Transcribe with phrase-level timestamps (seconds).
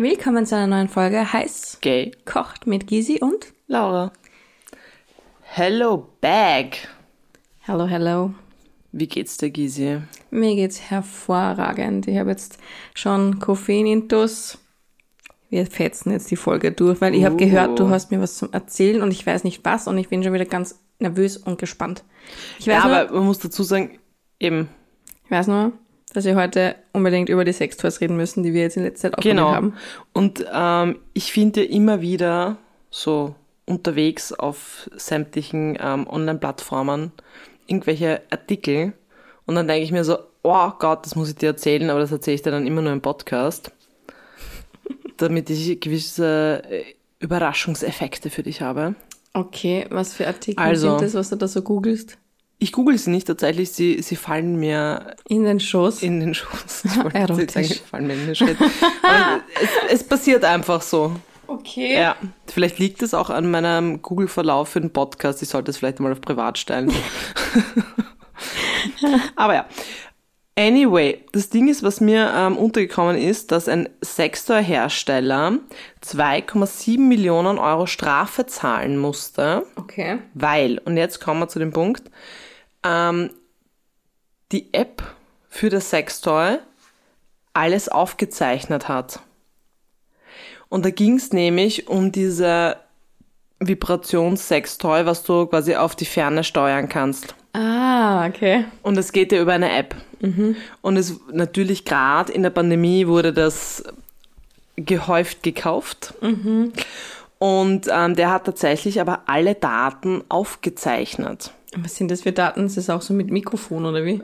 [0.00, 2.12] Willkommen zu einer neuen Folge Heiß Gay.
[2.24, 4.12] kocht mit Gysi und Laura.
[5.42, 6.76] Hello, Bag.
[7.58, 8.32] Hello, hello.
[8.92, 10.00] Wie geht's dir, Gysi?
[10.30, 12.06] Mir geht's hervorragend.
[12.06, 12.58] Ich habe jetzt
[12.94, 14.58] schon Koffein intus.
[15.50, 17.38] Wir fetzen jetzt die Folge durch, weil ich habe Uh.
[17.38, 20.22] gehört, du hast mir was zum Erzählen und ich weiß nicht was und ich bin
[20.22, 22.04] schon wieder ganz nervös und gespannt.
[22.60, 23.98] Ich weiß, Ja, nur, aber man muss dazu sagen,
[24.38, 24.68] eben,
[25.24, 25.72] ich weiß nur,
[26.10, 29.18] dass wir heute unbedingt über die Sextoys reden müssen, die wir jetzt in letzter Zeit
[29.18, 29.56] aufgenommen genau.
[29.56, 29.74] haben.
[30.12, 32.56] Und ähm, ich finde ja immer wieder
[32.90, 33.34] so
[33.66, 37.12] unterwegs auf sämtlichen ähm, Online-Plattformen
[37.66, 38.94] irgendwelche Artikel
[39.46, 42.12] und dann denke ich mir so, oh Gott, das muss ich dir erzählen, aber das
[42.12, 43.70] erzähle ich dir dann immer nur im Podcast,
[45.16, 46.84] damit ich gewisse äh,
[47.20, 48.94] Überraschungseffekte für dich habe.
[49.34, 52.18] Okay, was für Artikel Also- sind das, was du da so googelst?
[52.60, 56.02] Ich google sie nicht tatsächlich, sie, sie fallen mir In den Shows?
[56.02, 56.84] in den Schoß.
[56.84, 57.68] Ich wollte sagen, Erotisch.
[57.68, 58.56] sie fallen mir in den Schritt.
[58.60, 61.12] Es, es passiert einfach so.
[61.46, 61.94] okay.
[61.94, 65.40] Ja, vielleicht liegt es auch an meinem Google-Verlauf für den Podcast.
[65.42, 66.92] Ich sollte es vielleicht mal auf privat stellen.
[69.36, 69.66] Aber ja.
[70.58, 75.58] Anyway, das Ding ist, was mir ähm, untergekommen ist, dass ein Sextoy-Hersteller
[76.04, 80.18] 2,7 Millionen Euro Strafe zahlen musste, Okay.
[80.34, 82.10] weil, und jetzt kommen wir zu dem Punkt,
[82.84, 83.30] ähm,
[84.52, 85.02] die App
[85.48, 86.58] für das Sextoy
[87.52, 89.20] alles aufgezeichnet hat.
[90.68, 92.76] Und da ging es nämlich um diese
[93.60, 97.34] Vibrations-Sextoy, was du quasi auf die Ferne steuern kannst.
[97.54, 98.66] Ah, okay.
[98.82, 99.96] Und es geht ja über eine App.
[100.82, 103.82] Und es natürlich gerade in der Pandemie wurde das
[104.76, 106.14] gehäuft gekauft.
[107.38, 111.52] Und ähm, der hat tatsächlich aber alle Daten aufgezeichnet.
[111.76, 112.66] Was sind das für Daten?
[112.66, 114.22] Ist das auch so mit Mikrofon oder wie?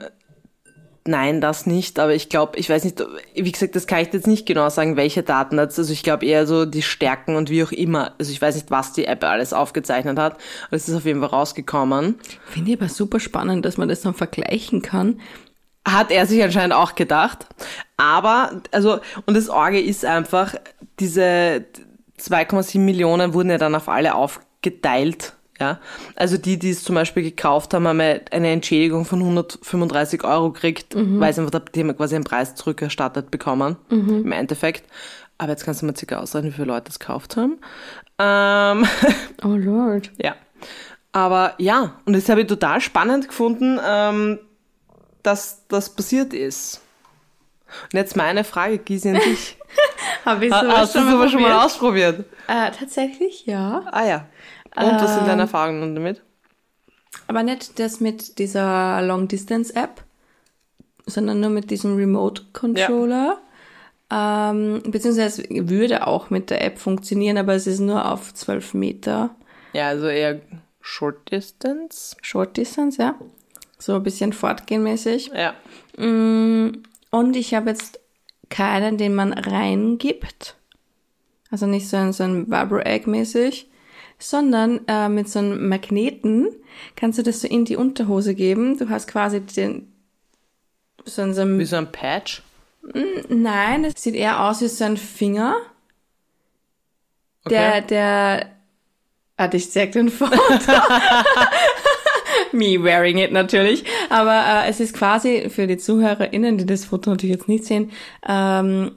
[1.06, 3.05] Nein, das nicht, aber ich glaube, ich weiß nicht,
[3.35, 6.24] wie gesagt, das kann ich jetzt nicht genau sagen, welche Daten das, also ich glaube
[6.24, 9.23] eher so die Stärken und wie auch immer, also ich weiß nicht, was die App
[9.23, 10.39] alles aufgezeichnet hat,
[10.69, 12.14] aber es ist auf jeden Fall rausgekommen.
[12.46, 15.20] Finde ich aber super spannend, dass man das dann vergleichen kann.
[15.86, 17.46] Hat er sich anscheinend auch gedacht.
[17.98, 20.55] Aber, also, und das Orge ist einfach,
[21.01, 21.67] diese
[22.19, 25.35] 2,7 Millionen wurden ja dann auf alle aufgeteilt.
[25.61, 25.79] Ja,
[26.17, 30.95] also die, die es zum Beispiel gekauft haben, haben eine Entschädigung von 135 Euro gekriegt,
[30.97, 34.85] weil sie einfach, die haben quasi einen Preis zurückerstattet bekommen, im Endeffekt.
[35.39, 37.59] Aber jetzt kannst du mal circa ausrechnen, wie viele Leute es gekauft haben.
[38.19, 38.87] Ähm,
[39.45, 40.11] Oh Lord.
[40.20, 40.35] ja.
[41.13, 44.41] Aber ja, und das habe ich total spannend gefunden, ähm,
[45.23, 46.81] dass das passiert ist.
[47.93, 49.57] Und jetzt meine Frage, Gysi, an dich.
[50.25, 52.25] Habe ich sowas Hast du sowas schon mal ausprobiert?
[52.48, 53.85] Äh, tatsächlich, ja.
[53.91, 54.27] Ah ja.
[54.77, 55.29] Und was sind Ähm.
[55.29, 56.23] deine Erfahrungen damit?
[57.27, 60.02] Aber nicht das mit dieser Long-Distance-App,
[61.07, 63.39] sondern nur mit diesem Remote-Controller.
[64.11, 69.34] Ähm, beziehungsweise würde auch mit der App funktionieren, aber es ist nur auf 12 Meter
[69.73, 70.40] Ja, also eher
[70.80, 72.17] Short Distance.
[72.20, 73.14] Short Distance, ja.
[73.79, 75.30] So ein bisschen fortgehenmäßig.
[75.34, 75.55] Ja.
[75.96, 78.01] Und ich habe jetzt
[78.51, 80.57] keinen, den man reingibt.
[81.51, 83.70] Also nicht so ein, so ein Vibro-Egg mäßig,
[84.24, 86.48] sondern äh, mit so einem Magneten
[86.96, 88.79] kannst du das so in die Unterhose geben.
[88.79, 89.92] Du hast quasi den,
[91.05, 92.42] so ein, so ein Wie so ein Patch.
[93.29, 95.57] Nein, es sieht eher aus wie so ein Finger.
[97.48, 97.86] Der, Okay.
[97.89, 98.51] der,
[99.36, 100.39] ah, ich zeig den Foto.
[102.52, 103.84] Me wearing it natürlich.
[104.11, 107.90] Aber äh, es ist quasi für die ZuhörerInnen, die das Foto natürlich jetzt nicht sehen,
[108.27, 108.92] ähm,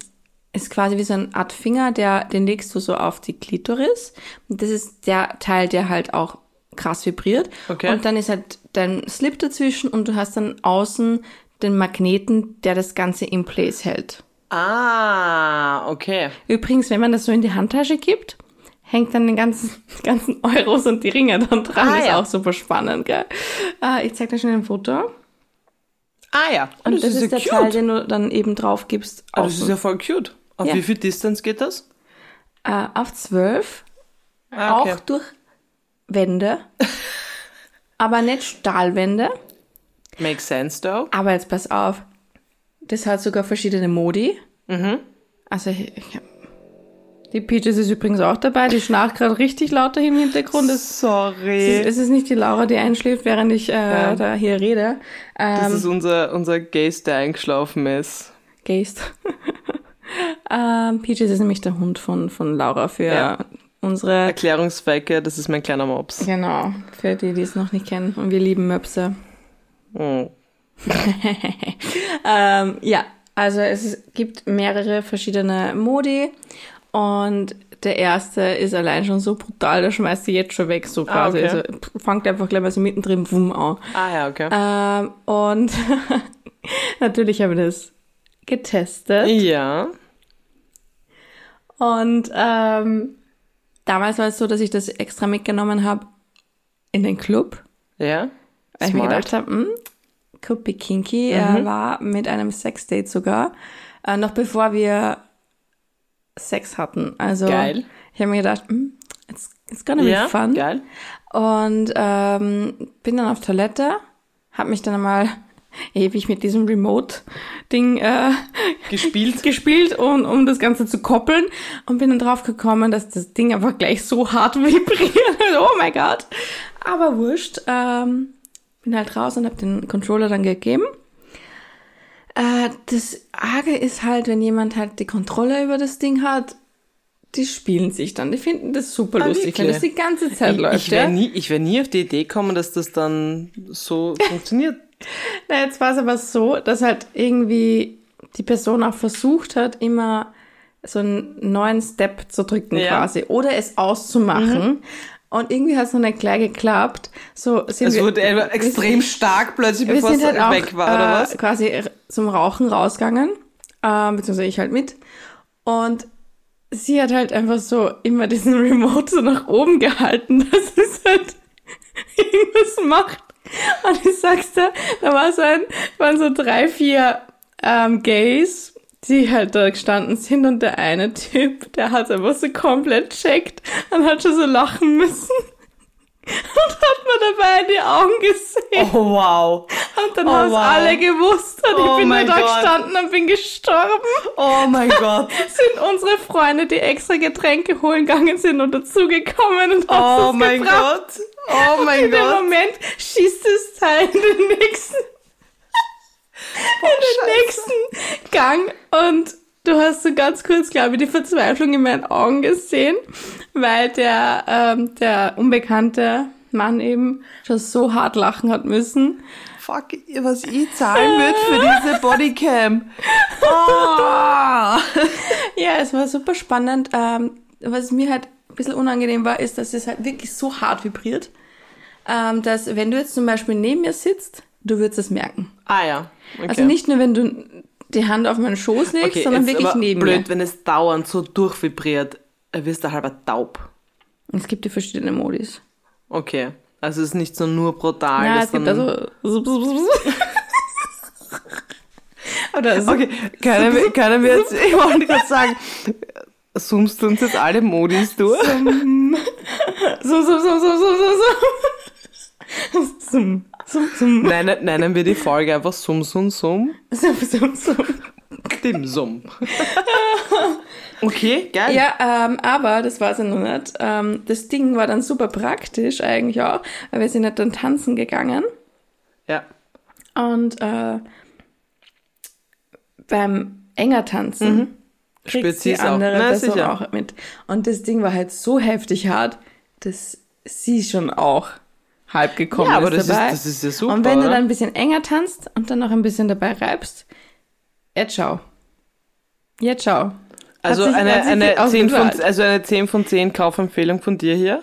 [0.57, 4.13] ist quasi wie so eine Art Finger, der, den legst du so auf die Klitoris.
[4.49, 6.37] Und das ist der Teil, der halt auch
[6.75, 7.49] krass vibriert.
[7.69, 7.91] Okay.
[7.91, 11.23] Und dann ist halt dein Slip dazwischen und du hast dann außen
[11.61, 14.23] den Magneten, der das Ganze in place hält.
[14.49, 16.29] Ah, okay.
[16.47, 18.37] Übrigens, wenn man das so in die Handtasche gibt,
[18.81, 19.71] hängt dann den ganzen,
[20.03, 21.89] ganzen Euros und die Ringe dann dran.
[21.89, 22.19] Ah, ist ja.
[22.19, 23.25] auch super spannend, gell?
[23.83, 25.11] Äh, ich zeig dir schon ein Foto.
[26.31, 26.69] Ah ja.
[26.83, 27.49] Und das, ist, ja der cute.
[27.49, 29.25] Teil, den du dann eben drauf gibst.
[29.31, 30.35] Ah, das ist ja voll cute.
[30.57, 30.73] Auf Ja.
[30.75, 31.89] wie viel Distance geht das?
[32.63, 33.85] äh, auf zwölf.
[34.51, 34.93] Ah, okay.
[34.93, 35.23] Auch durch
[36.07, 36.59] Wände.
[37.97, 39.29] aber nicht Stahlwände.
[40.19, 41.07] Makes sense, though.
[41.11, 42.01] Aber jetzt pass auf.
[42.81, 44.37] Das hat sogar verschiedene Modi.
[44.67, 44.99] Mhm.
[45.49, 46.19] Also ich, ich,
[47.33, 48.67] die Peaches ist übrigens auch dabei.
[48.69, 50.69] Die schnarcht gerade richtig lauter im Hintergrund.
[50.69, 51.79] Das, es, Sorry.
[51.81, 54.15] ist, es ist nicht die Laura, die einschläft, während ich äh, Ja.
[54.15, 54.99] da hier rede.
[55.35, 58.33] Das Ähm, ist unser, unser Gaze, der eingeschlafen ist.
[58.65, 59.01] Geist.
[60.49, 63.37] ähm, Peaches ist nämlich der Hund von, von Laura für Ja.
[63.81, 64.13] unsere...
[64.27, 66.25] Erklärungszwecke, das ist mein kleiner Mops.
[66.25, 68.13] Genau, für die, die es noch nicht kennen.
[68.15, 69.15] Und wir lieben Möpse.
[69.93, 70.29] Oh.
[72.25, 73.05] Ähm, ja,
[73.35, 76.31] Also es gibt mehrere verschiedene Modi
[76.91, 81.01] und der erste ist allein schon so brutal, der schmeißt sie jetzt schon weg, so
[81.03, 81.37] Ah, quasi.
[81.37, 81.47] okay.
[81.49, 81.63] Also
[82.03, 83.77] fangt einfach gleich mal so mittendrin wumm an.
[83.93, 84.49] Ah ja, okay.
[84.51, 85.71] Ähm, und
[86.99, 87.91] natürlich habe ich das
[88.47, 89.27] getestet.
[89.29, 89.89] ja.
[91.77, 93.15] Und ähm,
[93.85, 96.07] damals war es so, dass ich das extra mitgenommen habe
[96.91, 97.63] in den Club.
[97.99, 98.29] Ja.
[98.79, 99.09] Weil ich mir Smart.
[99.11, 99.67] gedacht habe, hm,
[100.41, 101.27] could be kinky.
[101.27, 101.39] Mhm.
[101.39, 103.51] Er war mit einem Sexdate sogar,
[104.03, 105.17] äh, noch bevor wir
[106.37, 107.15] Sex hatten.
[107.19, 107.85] Also Geil.
[108.13, 108.93] ich habe mir gedacht, hm,
[109.29, 110.53] it's, it's gonna be Ja, fun.
[110.55, 110.81] geil.
[111.31, 113.97] Und ähm, bin dann auf Toilette,
[114.51, 115.27] habe mich dann einmal
[115.93, 118.31] ewig mit diesem Remote-Ding äh,
[118.89, 119.43] Gespielt.
[119.43, 121.45] gespielt, um, um das Ganze zu koppeln
[121.85, 125.13] und bin dann drauf gekommen, dass das Ding einfach gleich so hart vibriert.
[125.59, 126.25] oh mein Gott.
[126.83, 127.61] Aber wurscht.
[127.67, 128.29] Ähm,
[128.83, 130.83] bin halt raus und habe den Controller dann gegeben.
[132.35, 136.55] Äh, das Arge ist halt, wenn jemand halt die Kontrolle über das Ding hat,
[137.35, 138.31] die spielen sich dann.
[138.31, 140.75] Die finden das super Ah, lustig, wenn das die ganze Zeit Ich, läuft.
[140.75, 141.09] ich wäre ja?
[141.09, 144.75] nie, ich wär nie auf die Idee kommen, dass das dann so funktioniert.
[145.49, 147.99] Na, jetzt war es aber so, dass halt irgendwie
[148.37, 150.33] die Person auch versucht hat, immer
[150.83, 152.99] so einen neuen Step zu drücken Ja.
[152.99, 154.83] quasi oder es auszumachen.
[155.29, 157.09] Und irgendwie hat es noch nicht gleich geklappt.
[157.35, 160.75] So sind Es wir, wurde einfach extrem stark plötzlich, wir bevor es halt auch weg
[160.75, 161.37] war, oder äh, was?
[161.37, 163.31] quasi zum Rauchen rausgegangen,
[163.81, 164.95] äh, beziehungsweise ich halt mit.
[165.65, 166.07] Und
[166.71, 171.35] sie hat halt einfach so immer diesen Remote so nach oben gehalten, dass es halt
[172.15, 173.23] irgendwas macht.
[173.83, 174.71] Und ich sag's dir,
[175.01, 175.61] da war so ein,
[175.97, 177.21] waren so drei, vier
[177.63, 178.75] ähm, Gays,
[179.07, 183.61] die halt da gestanden sind und der eine Typ, der hat einfach so komplett checkt
[183.91, 185.33] und hat schon so lachen müssen.
[186.27, 188.91] Und hat mir dabei in die Augen gesehen.
[188.93, 189.67] Oh, wow.
[190.05, 190.59] Und dann Oh, haben es wow.
[190.59, 192.43] alle gewusst und Oh ich bin da Gott.
[192.61, 194.01] gestanden und bin gestorben.
[194.35, 195.29] Oh mein Gott.
[195.31, 200.47] Sind unsere Freunde, die extra Getränke holen gegangen sind und dazugekommen und Oh haben es
[200.47, 201.03] mein gebracht.
[201.07, 201.25] Gott.
[201.79, 202.35] Oh mein in dem Gott.
[202.35, 204.95] Moment schießt das Teil in den nächsten,
[206.81, 208.73] in den nächsten Gang
[209.09, 209.33] und
[209.67, 212.95] du hast so ganz kurz, glaube ich, die Verzweiflung in meinen Augen gesehen,
[213.53, 219.23] weil der, ähm, der unbekannte Mann eben schon so hart lachen hat müssen.
[219.59, 219.89] Fuck,
[220.21, 222.89] was ich zahlen würde für diese Bodycam.
[223.41, 224.77] Oh.
[225.59, 226.91] Ja, es war super spannend.
[226.93, 230.85] Ähm, was mir halt ein bisschen unangenehm war, ist, dass es halt wirklich so hart
[230.85, 231.31] vibriert,
[232.07, 235.51] ähm, dass wenn du jetzt zum Beispiel neben mir sitzt, du würdest es merken.
[235.65, 236.11] Ah ja.
[236.37, 236.47] Okay.
[236.47, 237.45] Also nicht nur, wenn du
[237.89, 240.29] die Hand auf meinen Schoß legst, okay, sondern wirklich neben blöd, mir.
[240.29, 242.19] wenn es dauernd so durchvibriert,
[242.53, 243.59] wirst du halber taub.
[244.33, 245.61] Es gibt die verschiedenen Modis.
[246.09, 246.49] Okay.
[246.81, 248.25] Also es ist nicht so nur brutal.
[248.25, 249.07] Ja, es gibt also...
[252.57, 252.91] Oder so.
[252.91, 253.09] Okay,
[253.41, 255.55] können wir, können wir jetzt, ich wollte gerade sagen,
[256.55, 258.41] zoomst du uns jetzt alle Modis durch?
[260.01, 261.13] So, so, so, so, so, so,
[262.73, 262.87] so.
[262.99, 264.21] Sum, sum, sum.
[264.23, 266.71] Nennen, nennen wir die Folge einfach Sum Sum Sum?
[266.91, 267.77] Sum, sum, sum.
[268.63, 269.23] Dem Sum.
[270.99, 271.75] Okay, geil.
[271.75, 273.73] Ja, ähm, aber das war es ja noch nicht.
[273.79, 277.95] Ähm, das Ding war dann super praktisch eigentlich auch, weil wir sind halt dann tanzen
[277.95, 278.43] gegangen
[279.27, 279.43] Ja.
[280.15, 280.97] und äh,
[283.07, 284.77] beim enger tanzen
[285.23, 285.85] kriegt Spürt die sie's auch.
[285.91, 286.71] andere Na, Person sicher.
[286.73, 287.13] auch mit.
[287.45, 289.37] Und das Ding war halt so heftig hart,
[289.81, 291.49] dass sie schon auch
[292.09, 294.33] halb gekommen Ja, aber ist das ist- das ist ja super, Und wenn du dann
[294.33, 297.05] ein bisschen enger tanzt und dann noch ein bisschen dabei reibst,
[297.95, 298.39] jetzt schau.
[299.59, 300.11] Jetzt schau.
[300.61, 304.61] Also sich- eine, eine, 10 von, also eine 10 von 10 Kaufempfehlung von dir hier.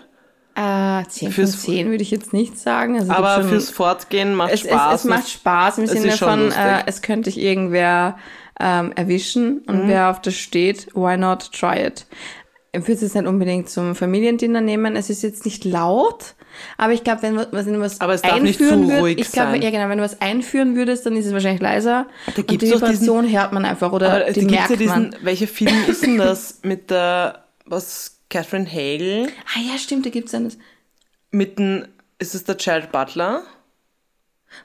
[0.57, 2.99] Äh, 10 Fürs- von 10 würde ich jetzt nicht sagen.
[2.99, 4.95] Also Aber schon, fürs Fortgehen macht es, Spaß.
[4.95, 8.17] Es, es macht Spaß im Sinne von, äh, es könnte dich irgendwer
[8.61, 9.89] ähm, erwischen und Mhm.
[9.89, 12.07] wer auf das steht, why not try it?
[12.71, 14.95] Ich würde es jetzt nicht unbedingt zum Familiendinner nehmen.
[14.95, 16.35] Es ist jetzt nicht laut,
[16.79, 19.19] aber ich glaube, wenn, wenn du was Aber es darf nicht einführen zu würd- ruhig
[19.19, 19.63] ich glaube, sein.
[19.63, 22.07] ja genau, wenn du was einführen würdest, dann ist es wahrscheinlich leiser.
[22.27, 24.77] und die gibt's doch diesen- Vibration hört man einfach oder die da gibt's merkt ja
[24.77, 25.17] diesen, man.
[25.23, 29.29] welcher Film ist denn das mit der, was, Catherine Hagel?
[29.55, 30.59] Ah ja, stimmt, da gibt's eines.
[31.31, 31.85] Mit dem,
[32.19, 33.43] ist es der Child Butler?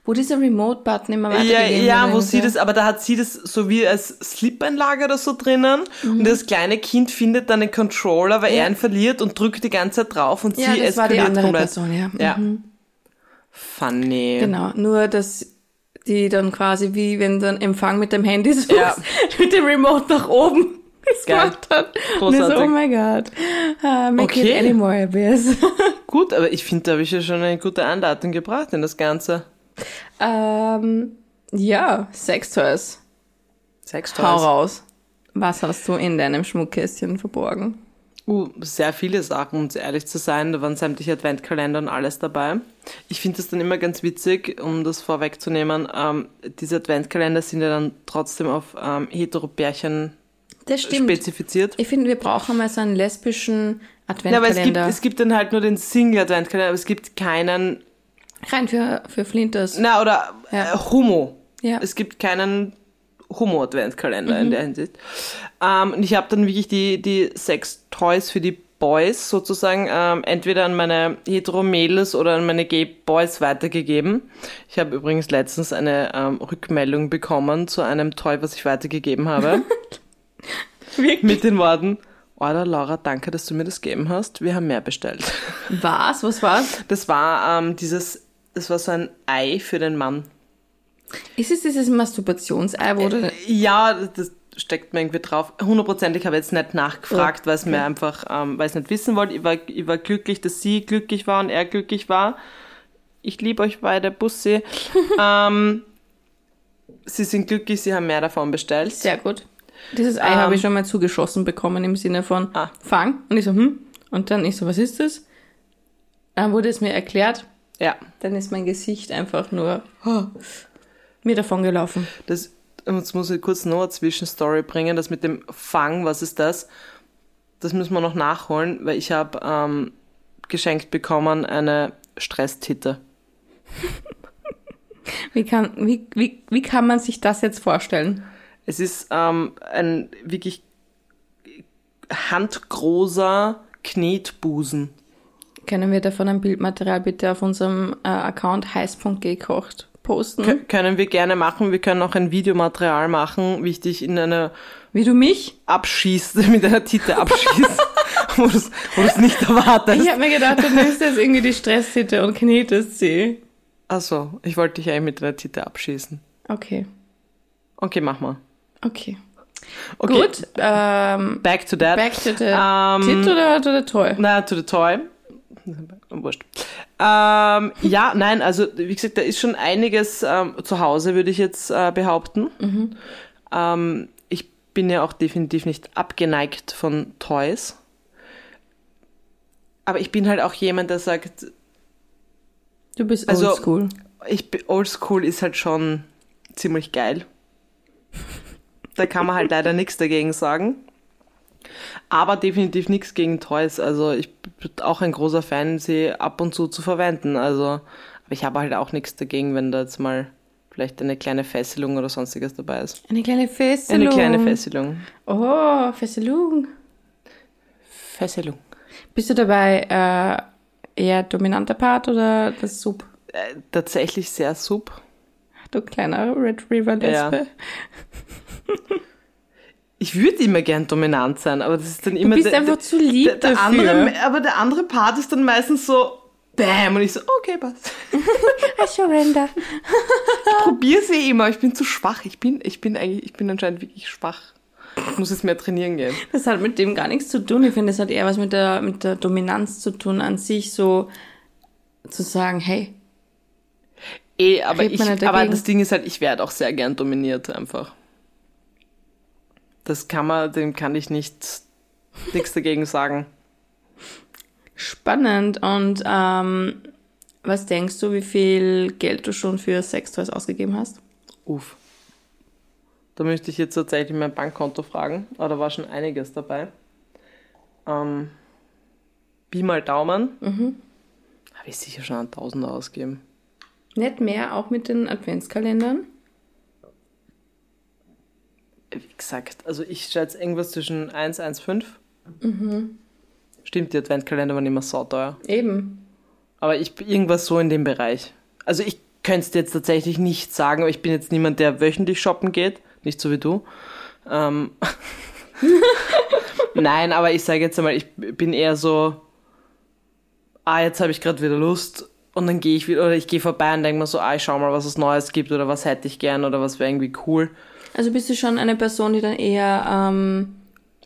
[0.06, 3.16] Wo dieser Remote-Button immer Ja, weitergegeben ja, wird wo sie das, aber da hat sie
[3.16, 6.20] das so wie als Slip-Einlage oder so drinnen Mhm.
[6.20, 9.70] und das kleine Kind findet dann den Controller, weil er ihn verliert und drückt die
[9.70, 11.62] ganze Zeit drauf und Ja, sie das war die eskaliert andere komplett.
[11.66, 12.10] Person, ja.
[12.20, 12.38] Ja.
[12.38, 12.64] Mhm.
[13.52, 14.38] Funny.
[14.40, 15.46] Genau, nur dass
[16.08, 18.96] die dann quasi wie wenn einen Empfang mit dem Handy suchst, Ja.
[19.38, 21.96] mit dem Remote nach oben das gemacht hat.
[22.22, 22.58] Und ich so, Großartig.
[22.58, 23.32] oh my god,
[23.84, 24.52] uh, make Okay.
[24.52, 25.56] it any more abyss.
[26.08, 28.98] Gut, aber ich finde, da habe ich ja schon eine gute Anleitung gebracht in das
[28.98, 29.44] Ganze.
[30.20, 31.12] Ähm,
[31.52, 33.00] ja, Sextoys.
[33.86, 34.26] Sextoys.
[34.26, 34.84] Hau raus.
[35.34, 37.78] Was hast du in deinem Schmuckkästchen verborgen?
[38.28, 40.54] Uh, sehr viele Sachen, um ehrlich zu sein.
[40.54, 42.58] Da waren sämtliche Adventkalender und alles dabei.
[43.08, 45.88] Ich finde das dann immer ganz witzig, um das vorwegzunehmen.
[45.92, 46.28] Ähm,
[46.60, 50.14] diese Adventkalender sind ja dann trotzdem auf ähm, Heteropärchen
[50.66, 51.10] Das stimmt.
[51.10, 51.74] spezifiziert.
[51.78, 54.88] Ich finde, wir brauchen mal so einen lesbischen Ja, aber es gibt, Adventkalender.
[54.88, 57.84] es gibt dann halt nur den Single-Adventkalender, aber es gibt keinen,
[58.52, 59.78] Rein für, für Flinters.
[59.78, 60.74] na, oder Ja.
[60.74, 61.36] äh, Homo.
[61.62, 61.78] Ja.
[61.78, 61.84] Mhm.
[61.84, 62.74] Es gibt keinen
[63.32, 64.98] Homo-Adventkalender in der Hinsicht.
[65.62, 70.64] Ähm, und ich habe dann wirklich die, die Sex-Toys für die Boys sozusagen ähm, entweder
[70.66, 74.22] an meine Hetero-Mädels oder an meine Gay-Boys weitergegeben.
[74.70, 79.62] Ich habe übrigens letztens eine ähm, Rückmeldung bekommen zu einem Toy, was ich weitergegeben habe.
[80.96, 81.24] Wirklich?
[81.24, 81.98] mit den Worten,
[82.38, 84.42] Oder Laura, danke, dass du mir das gegeben hast.
[84.42, 85.24] Wir haben mehr bestellt.
[85.70, 86.24] Was?
[86.24, 86.84] Was war's?
[86.88, 90.26] Das war ähm, dieses, das war so ein Ei für den Mann.
[91.36, 93.32] Ist es dieses Masturbationsei, wo du...
[93.48, 95.54] Ja, das steckt mir irgendwie drauf.
[95.62, 98.90] Hundertprozentig habe ich jetzt nicht nachgefragt, weil es mir einfach, ähm, weil ich es nicht
[98.90, 99.34] wissen wollte.
[99.36, 102.38] Ich war, ich war glücklich, dass sie glücklich war und er glücklich war.
[103.22, 104.62] Ich liebe euch beide, Bussi.
[105.20, 105.84] ähm,
[107.06, 108.94] sie sind glücklich, sie haben mehr davon bestellt.
[108.94, 109.46] Sehr gut.
[109.98, 110.36] Dieses Ei Ähm.
[110.36, 112.72] habe ich schon mal zugeschossen bekommen im Sinne von Ah.
[112.82, 113.20] Fang.
[113.30, 113.80] Und ich so, hm.
[114.12, 115.26] Und dann ich so, was ist das?
[116.36, 117.46] Dann wurde es mir erklärt.
[117.80, 120.26] Ja, Dann ist mein Gesicht einfach nur oh,
[121.24, 122.08] mir davon gelaufen.
[122.28, 122.54] das,
[122.86, 124.96] jetzt muss ich kurz noch eine Zwischenstory bringen.
[124.96, 126.68] Das mit dem Fang, was ist das?
[127.60, 129.94] Das müssen wir noch nachholen, weil ich habe ähm,
[130.50, 133.00] geschenkt bekommen eine Stresstitte.
[135.34, 138.24] Wie kann, wie, wie, wie kann man sich das jetzt vorstellen?
[138.68, 140.62] Es ist ähm, ein wirklich
[142.12, 144.90] handgroßer Knetbusen.
[145.70, 150.44] Können wir davon ein Bildmaterial bitte auf unserem äh, Account heiß.gekocht posten?
[150.44, 151.72] Kö- Können wir gerne machen.
[151.72, 154.50] Wir können auch ein Videomaterial machen, wie ich dich in eine
[154.94, 155.56] Wie du mich?
[155.68, 157.78] abschießt, mit einer Tite abschießt,
[158.38, 158.58] wo du
[159.08, 160.02] es nicht erwartest.
[160.02, 163.42] Ich habe mir gedacht, du nimmst jetzt irgendwie die Stresstitte und knetest sie.
[163.88, 166.20] Achso, ich wollte dich eigentlich mit einer Tite abschießen.
[166.48, 166.86] Okay,
[167.78, 168.36] Okay, mach mal.
[168.84, 169.18] okay.
[170.00, 171.96] Okay, Gut, ähm, back to that.
[171.98, 174.16] back to the Ähm, tit oder to the toy?
[174.18, 174.98] Na, to the toy.
[176.10, 176.44] Wurscht.
[177.00, 181.38] Ähm, ja, nein, also wie gesagt, da ist schon einiges ähm, zu Hause, würde ich
[181.38, 182.96] jetzt äh, behaupten.
[183.52, 187.78] Ähm, ich bin ja auch definitiv nicht abgeneigt von Toys.
[189.86, 191.48] Aber ich bin halt auch jemand, der sagt,
[192.98, 193.90] Du bist also- oldschool.
[194.28, 196.04] ich Oldschool ist halt schon
[196.54, 197.26] ziemlich geil.
[198.96, 200.76] Da kann man halt leider nichts dagegen sagen.
[202.10, 203.80] Aber definitiv nichts gegen Toys.
[203.80, 207.36] Also ich bin auch ein großer Fan, sie ab und zu zu verwenden.
[207.36, 210.28] Also, aber ich habe halt auch nichts dagegen, wenn da jetzt mal
[210.72, 213.04] vielleicht eine kleine Fesselung oder sonstiges dabei ist.
[213.10, 214.08] Eine kleine Fesselung.
[214.08, 214.98] Eine kleine Fesselung.
[215.26, 216.68] Oh, Fesselung.
[217.90, 218.58] Fesselung.
[219.14, 223.06] Bist du dabei äh, eher dominanter Part oder das Sub?
[223.28, 225.02] Äh, tatsächlich sehr sub.
[225.72, 227.48] Du kleiner Red River Lesbe.
[230.00, 232.80] Ich würde immer gern dominant sein, aber das ist dann immer bist der, einfach der,
[232.80, 233.92] zu lieb der, der dafür.
[233.92, 236.14] andere, aber der andere Part ist dann meistens so
[236.56, 237.92] Bam und ich so okay passt.
[238.14, 239.50] I surrender.
[240.64, 242.26] Probier sie immer, ich bin zu schwach.
[242.26, 244.42] Ich bin ich bin eigentlich ich bin anscheinend wirklich schwach.
[245.12, 246.16] Ich muss jetzt mehr trainieren gehen.
[246.32, 247.64] Das hat mit dem gar nichts zu tun.
[247.64, 250.74] Ich finde, das hat eher was mit der, mit der Dominanz zu tun, an sich
[250.74, 251.10] so
[252.10, 252.94] zu sagen, hey,
[254.40, 257.50] Eh, aber ich nicht aber das Ding ist halt, ich werde auch sehr gern dominiert
[257.50, 257.94] einfach.
[259.90, 261.64] Das kann man, dem kann ich nicht
[262.34, 263.26] nichts dagegen sagen.
[264.76, 265.64] spannend.
[265.64, 266.84] Und ähm,
[267.42, 271.02] was denkst du, wie viel Geld du schon für Sextoys ausgegeben hast?
[271.46, 271.76] Uff.
[273.16, 276.68] Da müsste ich jetzt tatsächlich mein Bankkonto fragen, aber da war schon einiges dabei.
[277.88, 278.30] Ähm,
[279.50, 280.38] Pi mal Daumen.
[280.40, 283.22] Habe ich sicher schon einen Tausender ausgegeben.
[283.96, 286.06] Nicht mehr, auch mit den Adventskalendern?
[288.92, 291.84] Wie gesagt, also ich schätze irgendwas zwischen 1, 1,5.
[293.64, 295.38] Stimmt, die Adventkalender waren immer sauteuer.
[295.48, 296.06] Eben.
[296.60, 298.34] Aber ich bin irgendwas so in dem Bereich.
[298.66, 301.80] Also ich könnte es dir jetzt tatsächlich nicht sagen, aber ich bin jetzt niemand, der
[301.80, 302.82] wöchentlich shoppen geht.
[303.04, 303.64] Nicht so wie du.
[304.30, 304.72] Ähm
[306.74, 309.22] Nein, aber ich sage jetzt einmal, ich bin eher so,
[310.66, 313.40] ah, jetzt habe ich gerade wieder Lust und dann gehe ich wieder, oder ich gehe
[313.40, 315.86] vorbei und denke mir so, ah, ich schau mal, was es Neues gibt oder was
[315.86, 317.50] hätte ich gern oder was wäre irgendwie cool.
[317.94, 320.56] Also bist du schon eine Person, die dann eher ähm,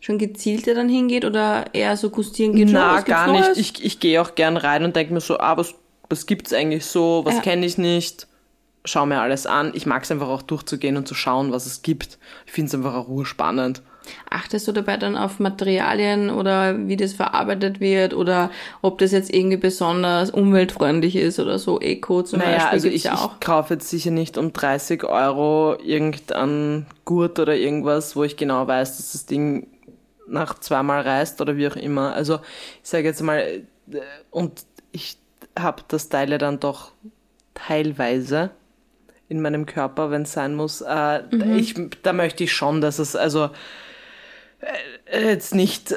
[0.00, 2.68] schon gezielter dann hingeht oder eher so gustieren geht?
[2.70, 3.46] Na, gar nicht.
[3.46, 3.58] Neues?
[3.58, 5.74] Ich, ich gehe auch gern rein und denke mir so, ah, was,
[6.10, 7.40] was gibt's eigentlich so, was Ja.
[7.40, 8.26] kenne ich nicht.
[8.86, 9.72] schaue mir alles an.
[9.74, 12.18] Ich mag es einfach auch durchzugehen und zu schauen, was es gibt.
[12.44, 13.80] Ich finde es einfach auch urspannend.
[14.28, 18.50] Achtest du dabei dann auf Materialien oder wie das verarbeitet wird oder
[18.82, 23.10] ob das jetzt irgendwie besonders umweltfreundlich ist oder so Eco zum Naja, Beispiel also ich,
[23.10, 23.32] auch.
[23.34, 28.66] ich kaufe jetzt sicher nicht um 30 Euro irgendein Gurt oder irgendwas, wo ich genau
[28.66, 29.68] weiß, dass das Ding
[30.26, 32.14] nach zweimal reißt oder wie auch immer.
[32.14, 32.40] Also
[32.82, 33.62] ich sage jetzt mal, äh,
[34.30, 35.16] und ich
[35.58, 36.92] habe das Teil ja dann doch
[37.54, 38.50] teilweise
[39.28, 40.80] in meinem Körper, wenn es sein muss.
[40.80, 41.22] Äh,
[41.56, 43.50] ich, da möchte ich schon, dass es also
[45.12, 45.94] jetzt nicht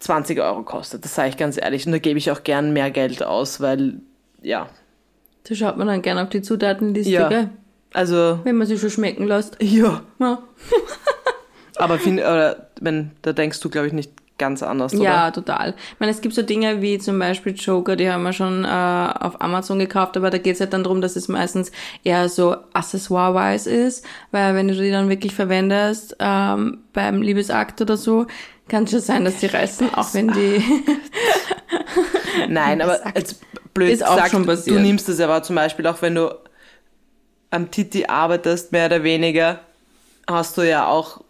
[0.00, 1.04] 20 Euro kostet.
[1.04, 1.86] Das sage ich ganz ehrlich.
[1.86, 4.00] Und da gebe ich auch gern mehr Geld aus, weil
[4.42, 4.68] ja,
[5.48, 7.28] Da schaut man dann gerne auf die Zutatenliste, Ja.
[7.28, 7.50] gell?
[7.94, 9.56] also wenn man sich schon schmecken lässt.
[9.62, 10.02] ja.
[10.20, 10.42] Ja,
[11.76, 15.04] Aber find, oder, wenn, da denkst du, glaube ich, nicht ganz anders, oder?
[15.04, 15.74] ja total.
[15.92, 18.68] Ich meine, es gibt so Dinge wie zum Beispiel Joker, die haben wir schon äh,
[18.68, 21.72] auf Amazon gekauft, aber da geht es halt dann darum, dass es meistens
[22.04, 27.96] eher so accessoire-wise ist, weil wenn du die dann wirklich verwendest ähm, beim Liebesakt oder
[27.96, 28.26] so,
[28.68, 30.62] kann schon sein, dass die reißen, auch wenn die...
[32.48, 33.40] Nein, aber jetzt
[33.74, 34.76] blöd Ist auch gesagt, schon passiert.
[34.76, 36.34] du nimmst es aber zum Beispiel auch, wenn du
[37.50, 39.60] am Titi arbeitest, mehr oder weniger,
[40.28, 41.22] hast du ja auch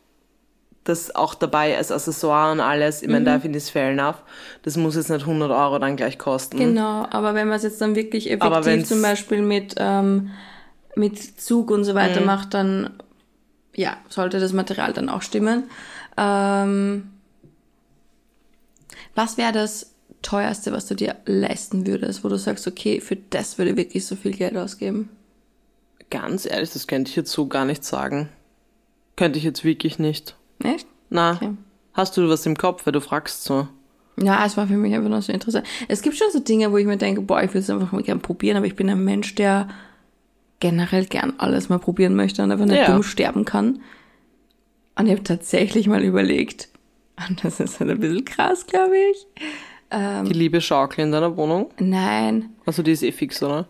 [0.88, 3.02] das auch dabei als Accessoire und alles.
[3.02, 3.24] Ich meine, Mhm.
[3.26, 4.22] da finde ich es fair enough.
[4.62, 6.56] Das muss jetzt nicht 100 Euro dann gleich kosten.
[6.58, 10.30] Genau, aber wenn man es jetzt dann wirklich Aber effektiv zum Beispiel mit, ähm,
[10.96, 11.96] mit Zug und so Mhm.
[11.96, 12.90] weiter macht, dann
[13.74, 15.64] ja, sollte das Material dann auch stimmen.
[16.16, 17.10] Ähm,
[19.14, 23.58] was wäre das teuerste, was du dir leisten würdest, wo du sagst, okay, für das
[23.58, 25.10] würde ich wirklich so viel Geld ausgeben?
[26.10, 28.28] Ganz ehrlich, das könnte ich jetzt so gar nicht sagen.
[29.16, 30.34] Könnte ich jetzt wirklich nicht.
[30.62, 30.86] Echt?
[31.10, 31.50] Na, Okay.
[31.94, 33.68] hast du was im Kopf, weil du fragst so?
[34.20, 35.64] Ja, es war für mich einfach noch so interessant.
[35.86, 38.02] Es gibt schon so Dinge, wo ich mir denke, boah, ich würde es einfach mal
[38.02, 39.68] gern probieren, aber ich bin ein Mensch, der
[40.60, 42.86] generell gern alles mal probieren möchte und einfach nicht Ja.
[42.92, 43.80] dumm sterben kann.
[44.96, 46.68] Und ich habe tatsächlich mal überlegt,
[47.28, 49.26] und das ist halt ein bisschen krass, glaube ich.
[49.92, 50.24] Ähm.
[50.26, 51.70] Die liebe Schaukel in deiner Wohnung?
[51.78, 53.68] Nein, Also die ist eh fix, oder?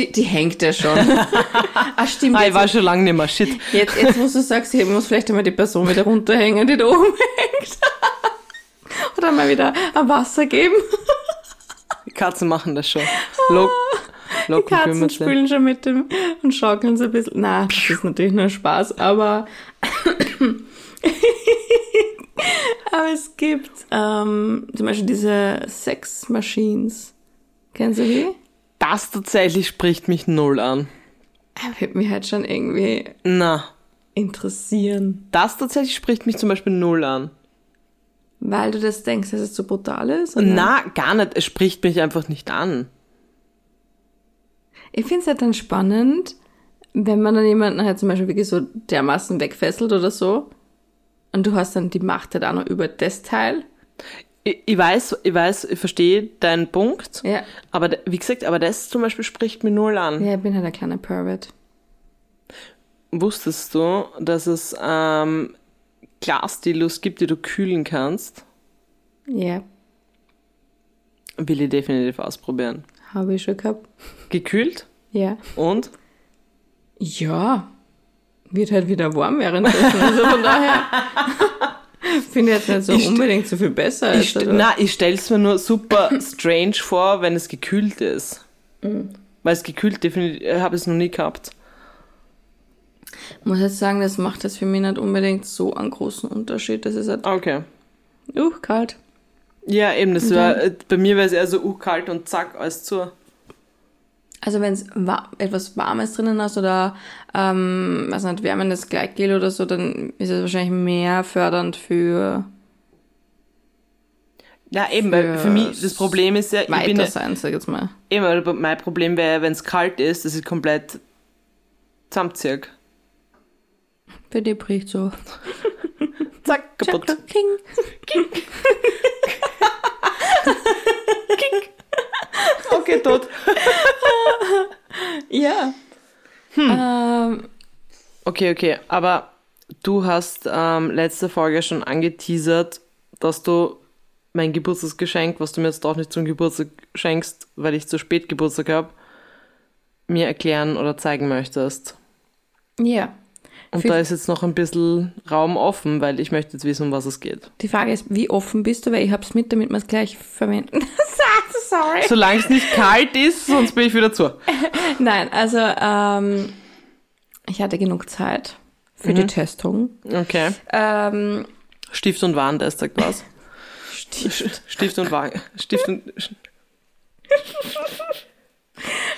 [0.00, 0.98] Die, die hängt ja schon.
[1.96, 2.36] ah, stimmt.
[2.36, 3.28] Ah, ich war schon lange nicht mehr.
[3.28, 3.60] Shit.
[3.72, 6.86] jetzt, jetzt, wo du sagst, ich muss vielleicht einmal die Person wieder runterhängen, die da
[6.86, 7.04] oben
[7.36, 7.78] hängt.
[9.18, 10.74] Oder mal wieder ein Wasser geben.
[12.06, 13.02] Die Katzen machen das schon.
[13.50, 13.70] Lock,
[14.46, 15.20] Die Locken Katzen kümmert sich.
[15.20, 16.06] spielen schon mit dem
[16.42, 17.34] und schaukeln so ein bisschen.
[17.36, 19.46] Na, das ist natürlich nur Spaß, aber.
[22.92, 27.14] aber es gibt ähm, zum Beispiel diese Sex Machines.
[27.74, 28.28] Kennst du die?
[28.80, 30.88] Das tatsächlich spricht mich null an.
[31.54, 33.64] Er wird mich halt schon irgendwie Na,
[34.14, 35.28] interessieren.
[35.30, 37.30] das tatsächlich spricht mich zum Beispiel null an.
[38.40, 40.36] Weil du das denkst, dass es so brutal ist?
[40.36, 40.46] oder?
[40.46, 41.32] Na, gar nicht.
[41.36, 42.88] Es spricht mich einfach nicht an.
[44.92, 46.34] Ich finde es halt dann spannend,
[46.94, 50.50] wenn man dann jemanden halt zum Beispiel wirklich so dermaßen wegfesselt oder so.
[51.32, 53.62] Und du hast dann die Macht halt auch noch über das Teil.
[54.44, 57.22] Ich, ich weiß, ich weiß, ich verstehe deinen Punkt.
[57.24, 57.42] Ja.
[57.70, 60.24] Aber wie gesagt, aber das zum Beispiel spricht mir null an.
[60.24, 61.48] Ja, ich bin halt ein kleiner Pervert.
[63.12, 65.56] Wusstest du, dass es ähm,
[66.20, 68.44] Glasdilos gibt, die du kühlen kannst?
[69.26, 69.62] Ja,
[71.36, 72.84] Will ich definitiv ausprobieren.
[73.14, 73.86] habe ich schon gehabt.
[74.28, 74.86] Gekühlt?
[75.10, 75.38] Ja.
[75.56, 75.90] Und?
[76.98, 77.68] Ja.
[78.50, 80.00] Wird halt wieder warm währenddessen.
[80.00, 80.82] Also von daher
[82.32, 84.14] finde ich jetzt nicht so Ich unbedingt so viel besser.
[84.14, 88.44] Ich, als, st- na, ich stell's mir nur super strange vor, wenn es gekühlt ist.
[88.82, 91.50] Weil es gekühlt definitiv, äh, habe ich es noch nie gehabt.
[93.44, 96.84] muss jetzt sagen, das macht jetzt für mich nicht unbedingt so einen großen Unterschied.
[96.86, 97.62] Das ist halt, Okay.
[98.36, 98.96] uh, kalt.
[99.66, 102.54] Ja, eben, das war, äh, bei mir wäre es eher so uh, kalt und zack,
[102.58, 103.10] alles zu.
[104.42, 106.96] Also wenn es wa etwas Warmes drinnen hast oder
[107.34, 112.44] ähm, was nicht, wärmendes Gleitgel oder so, dann ist es wahrscheinlich mehr fördernd für
[114.70, 117.50] Ja, eben, weil für mich, das Problem ist ja, ich bin weiter ja, sein, sag
[117.50, 117.90] ich jetzt mal.
[118.08, 120.98] eben, mein Problem wäre wenn es kalt ist, dass ich komplett
[122.08, 122.62] zusammenziehe.
[124.30, 125.12] Für die bricht so.
[126.44, 127.06] Zack, kaputt.
[127.06, 128.24] Chaka, King.
[132.70, 133.28] Okay, tot.
[135.28, 135.72] Ja.
[136.56, 137.48] Ähm,
[138.24, 139.30] Okay, okay, aber
[139.82, 142.80] du hast ähm, letzte Folge schon angeteasert,
[143.18, 143.76] dass du
[144.32, 148.28] mein Geburtstagsgeschenk, was du mir jetzt doch nicht zum Geburtstag schenkst, weil ich zu spät
[148.28, 148.90] Geburtstag habe,
[150.06, 151.96] mir erklären oder zeigen möchtest.
[152.78, 153.14] ja.
[153.72, 156.92] Und da ist jetzt noch ein bisschen Raum offen, weil ich möchte jetzt wissen, um
[156.92, 157.52] was es geht.
[157.60, 160.18] Die Frage ist, wie offen bist du, weil ich hab's mit, damit wir es gleich
[160.18, 160.80] verwenden.
[161.70, 162.02] Sorry.
[162.08, 164.32] Solange es nicht kalt ist, sonst bin ich wieder zu.
[164.98, 166.52] Nein, also ähm,
[167.48, 168.56] ich hatte genug Zeit
[168.96, 169.90] für die Testung.
[170.04, 170.50] Okay.
[170.72, 171.46] Ähm,
[171.92, 173.22] Stift und Warentest sagt was.
[173.92, 174.62] Stift.
[174.66, 175.40] Stift und Wagen.
[175.54, 176.12] Stift und.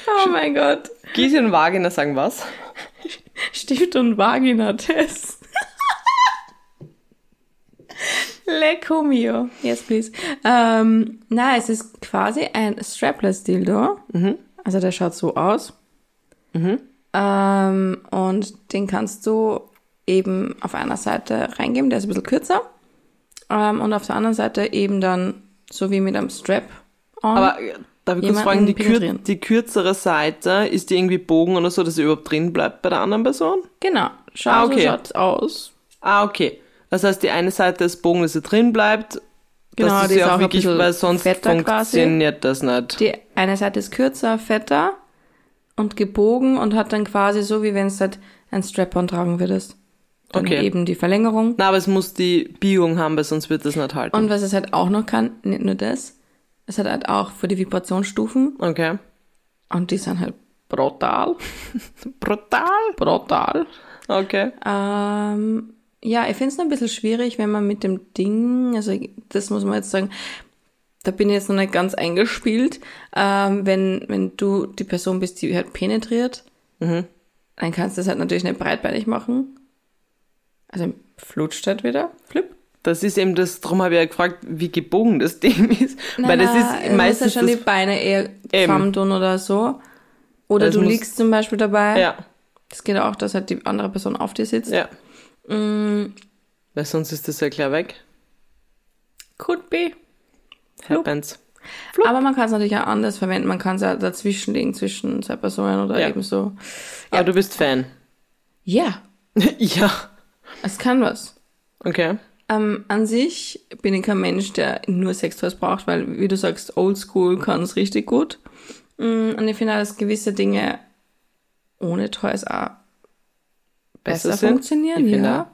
[0.06, 0.90] Oh mein Gott.
[1.14, 2.44] Gysi und Vagina sagen was?
[3.52, 5.38] Stift und Vagina-Test.
[8.60, 9.48] Lecco mio.
[9.62, 10.12] Yes, please.
[10.44, 13.98] Ähm, na, es ist quasi ein strapless Dildo.
[14.64, 15.72] Also der schaut so aus.
[17.14, 19.60] Ähm, und den kannst du
[20.06, 22.62] eben auf einer Seite reingeben, der ist ein bisschen kürzer.
[23.50, 26.64] Ähm, und auf der anderen Seite eben dann so wie mit einem Strap.
[27.22, 27.36] on.
[27.36, 31.56] Aber äh, darf ich kurz fragen, die, kür die kürzere Seite, ist die irgendwie Bogen
[31.56, 33.60] oder so, dass sie überhaupt drin bleibt bei der anderen Person?
[33.80, 34.80] genau, schau, Ah, okay.
[34.82, 35.72] so schaut's aus.
[36.00, 36.58] Ah, okay.
[36.92, 39.18] Das heißt, die eine Seite ist Bogen, dass sie drin bleibt.
[39.76, 41.96] Genau, das die ist ist ja auch auch ein wirklich, weil sonst fetter quasi.
[41.96, 43.00] funktioniert das nicht.
[43.00, 44.92] Die eine Seite ist kürzer, fetter
[45.74, 48.18] und gebogen und hat dann quasi so, wie wenn es halt
[48.50, 49.78] ein Strap-on tragen würdest.
[50.32, 50.66] Dann Okay.
[50.66, 51.54] eben die Verlängerung.
[51.56, 54.14] Na, aber es muss die Biegung haben, weil sonst wird das nicht halten.
[54.14, 56.18] Und was es halt auch noch kann, nicht nur das,
[56.66, 58.98] es hat halt auch für die Vibrationsstufen okay.
[59.70, 60.34] und die sind halt
[60.68, 61.36] brutal.
[62.20, 62.68] Brutal.
[62.96, 63.66] Brutal.
[64.08, 64.52] Okay.
[64.66, 68.98] Ähm, ja, ich finde es noch ein bisschen schwierig, wenn man mit dem Ding, also
[69.28, 70.10] das muss man jetzt sagen,
[71.04, 72.80] da bin ich jetzt noch nicht ganz eingespielt,
[73.14, 76.44] ähm, wenn, wenn du die Person bist, die halt penetriert,
[76.80, 77.04] Mhm.
[77.56, 79.58] dann kannst du das halt natürlich nicht breitbeinig machen.
[80.68, 82.54] Also flutscht halt wieder, flip.
[82.82, 85.96] Das ist eben das, darum habe ich ja gefragt, wie gebogen das Ding ist.
[86.18, 89.80] weil das du ist meistens ja schon die Beine eher zusammen tun oder so.
[90.48, 92.00] Oder du liegst zum Beispiel dabei.
[92.00, 92.16] Ja,
[92.68, 94.72] Das geht auch, dass halt die andere Person auf dir sitzt.
[94.72, 94.88] ja.
[95.48, 96.12] Mm,
[96.74, 97.94] Weil sonst ist das ja klar weg.
[99.38, 99.92] could be.
[100.82, 100.98] Flup.
[101.06, 101.38] Happens.
[102.06, 103.46] Aber man kann es natürlich auch anders verwenden.
[103.48, 106.08] Man kann es ja dazwischen legen, zwischen zwei Personen oder Ja.
[106.08, 106.52] eben so.
[107.10, 107.86] Aber du bist Fan.
[108.64, 109.02] Ja,
[109.58, 109.90] ja.
[110.62, 111.36] es kann was.
[111.80, 112.18] Okay.
[112.48, 116.76] Ähm, an sich bin ich kein Mensch, der nur Sextoys braucht, weil, wie du sagst,
[116.76, 118.38] oldschool kann es richtig gut.
[118.98, 120.78] Mm, Und ich finde dass gewisse Dinge
[121.78, 122.70] ohne Toys auch
[124.04, 125.50] besser, Besser funktionieren, ja.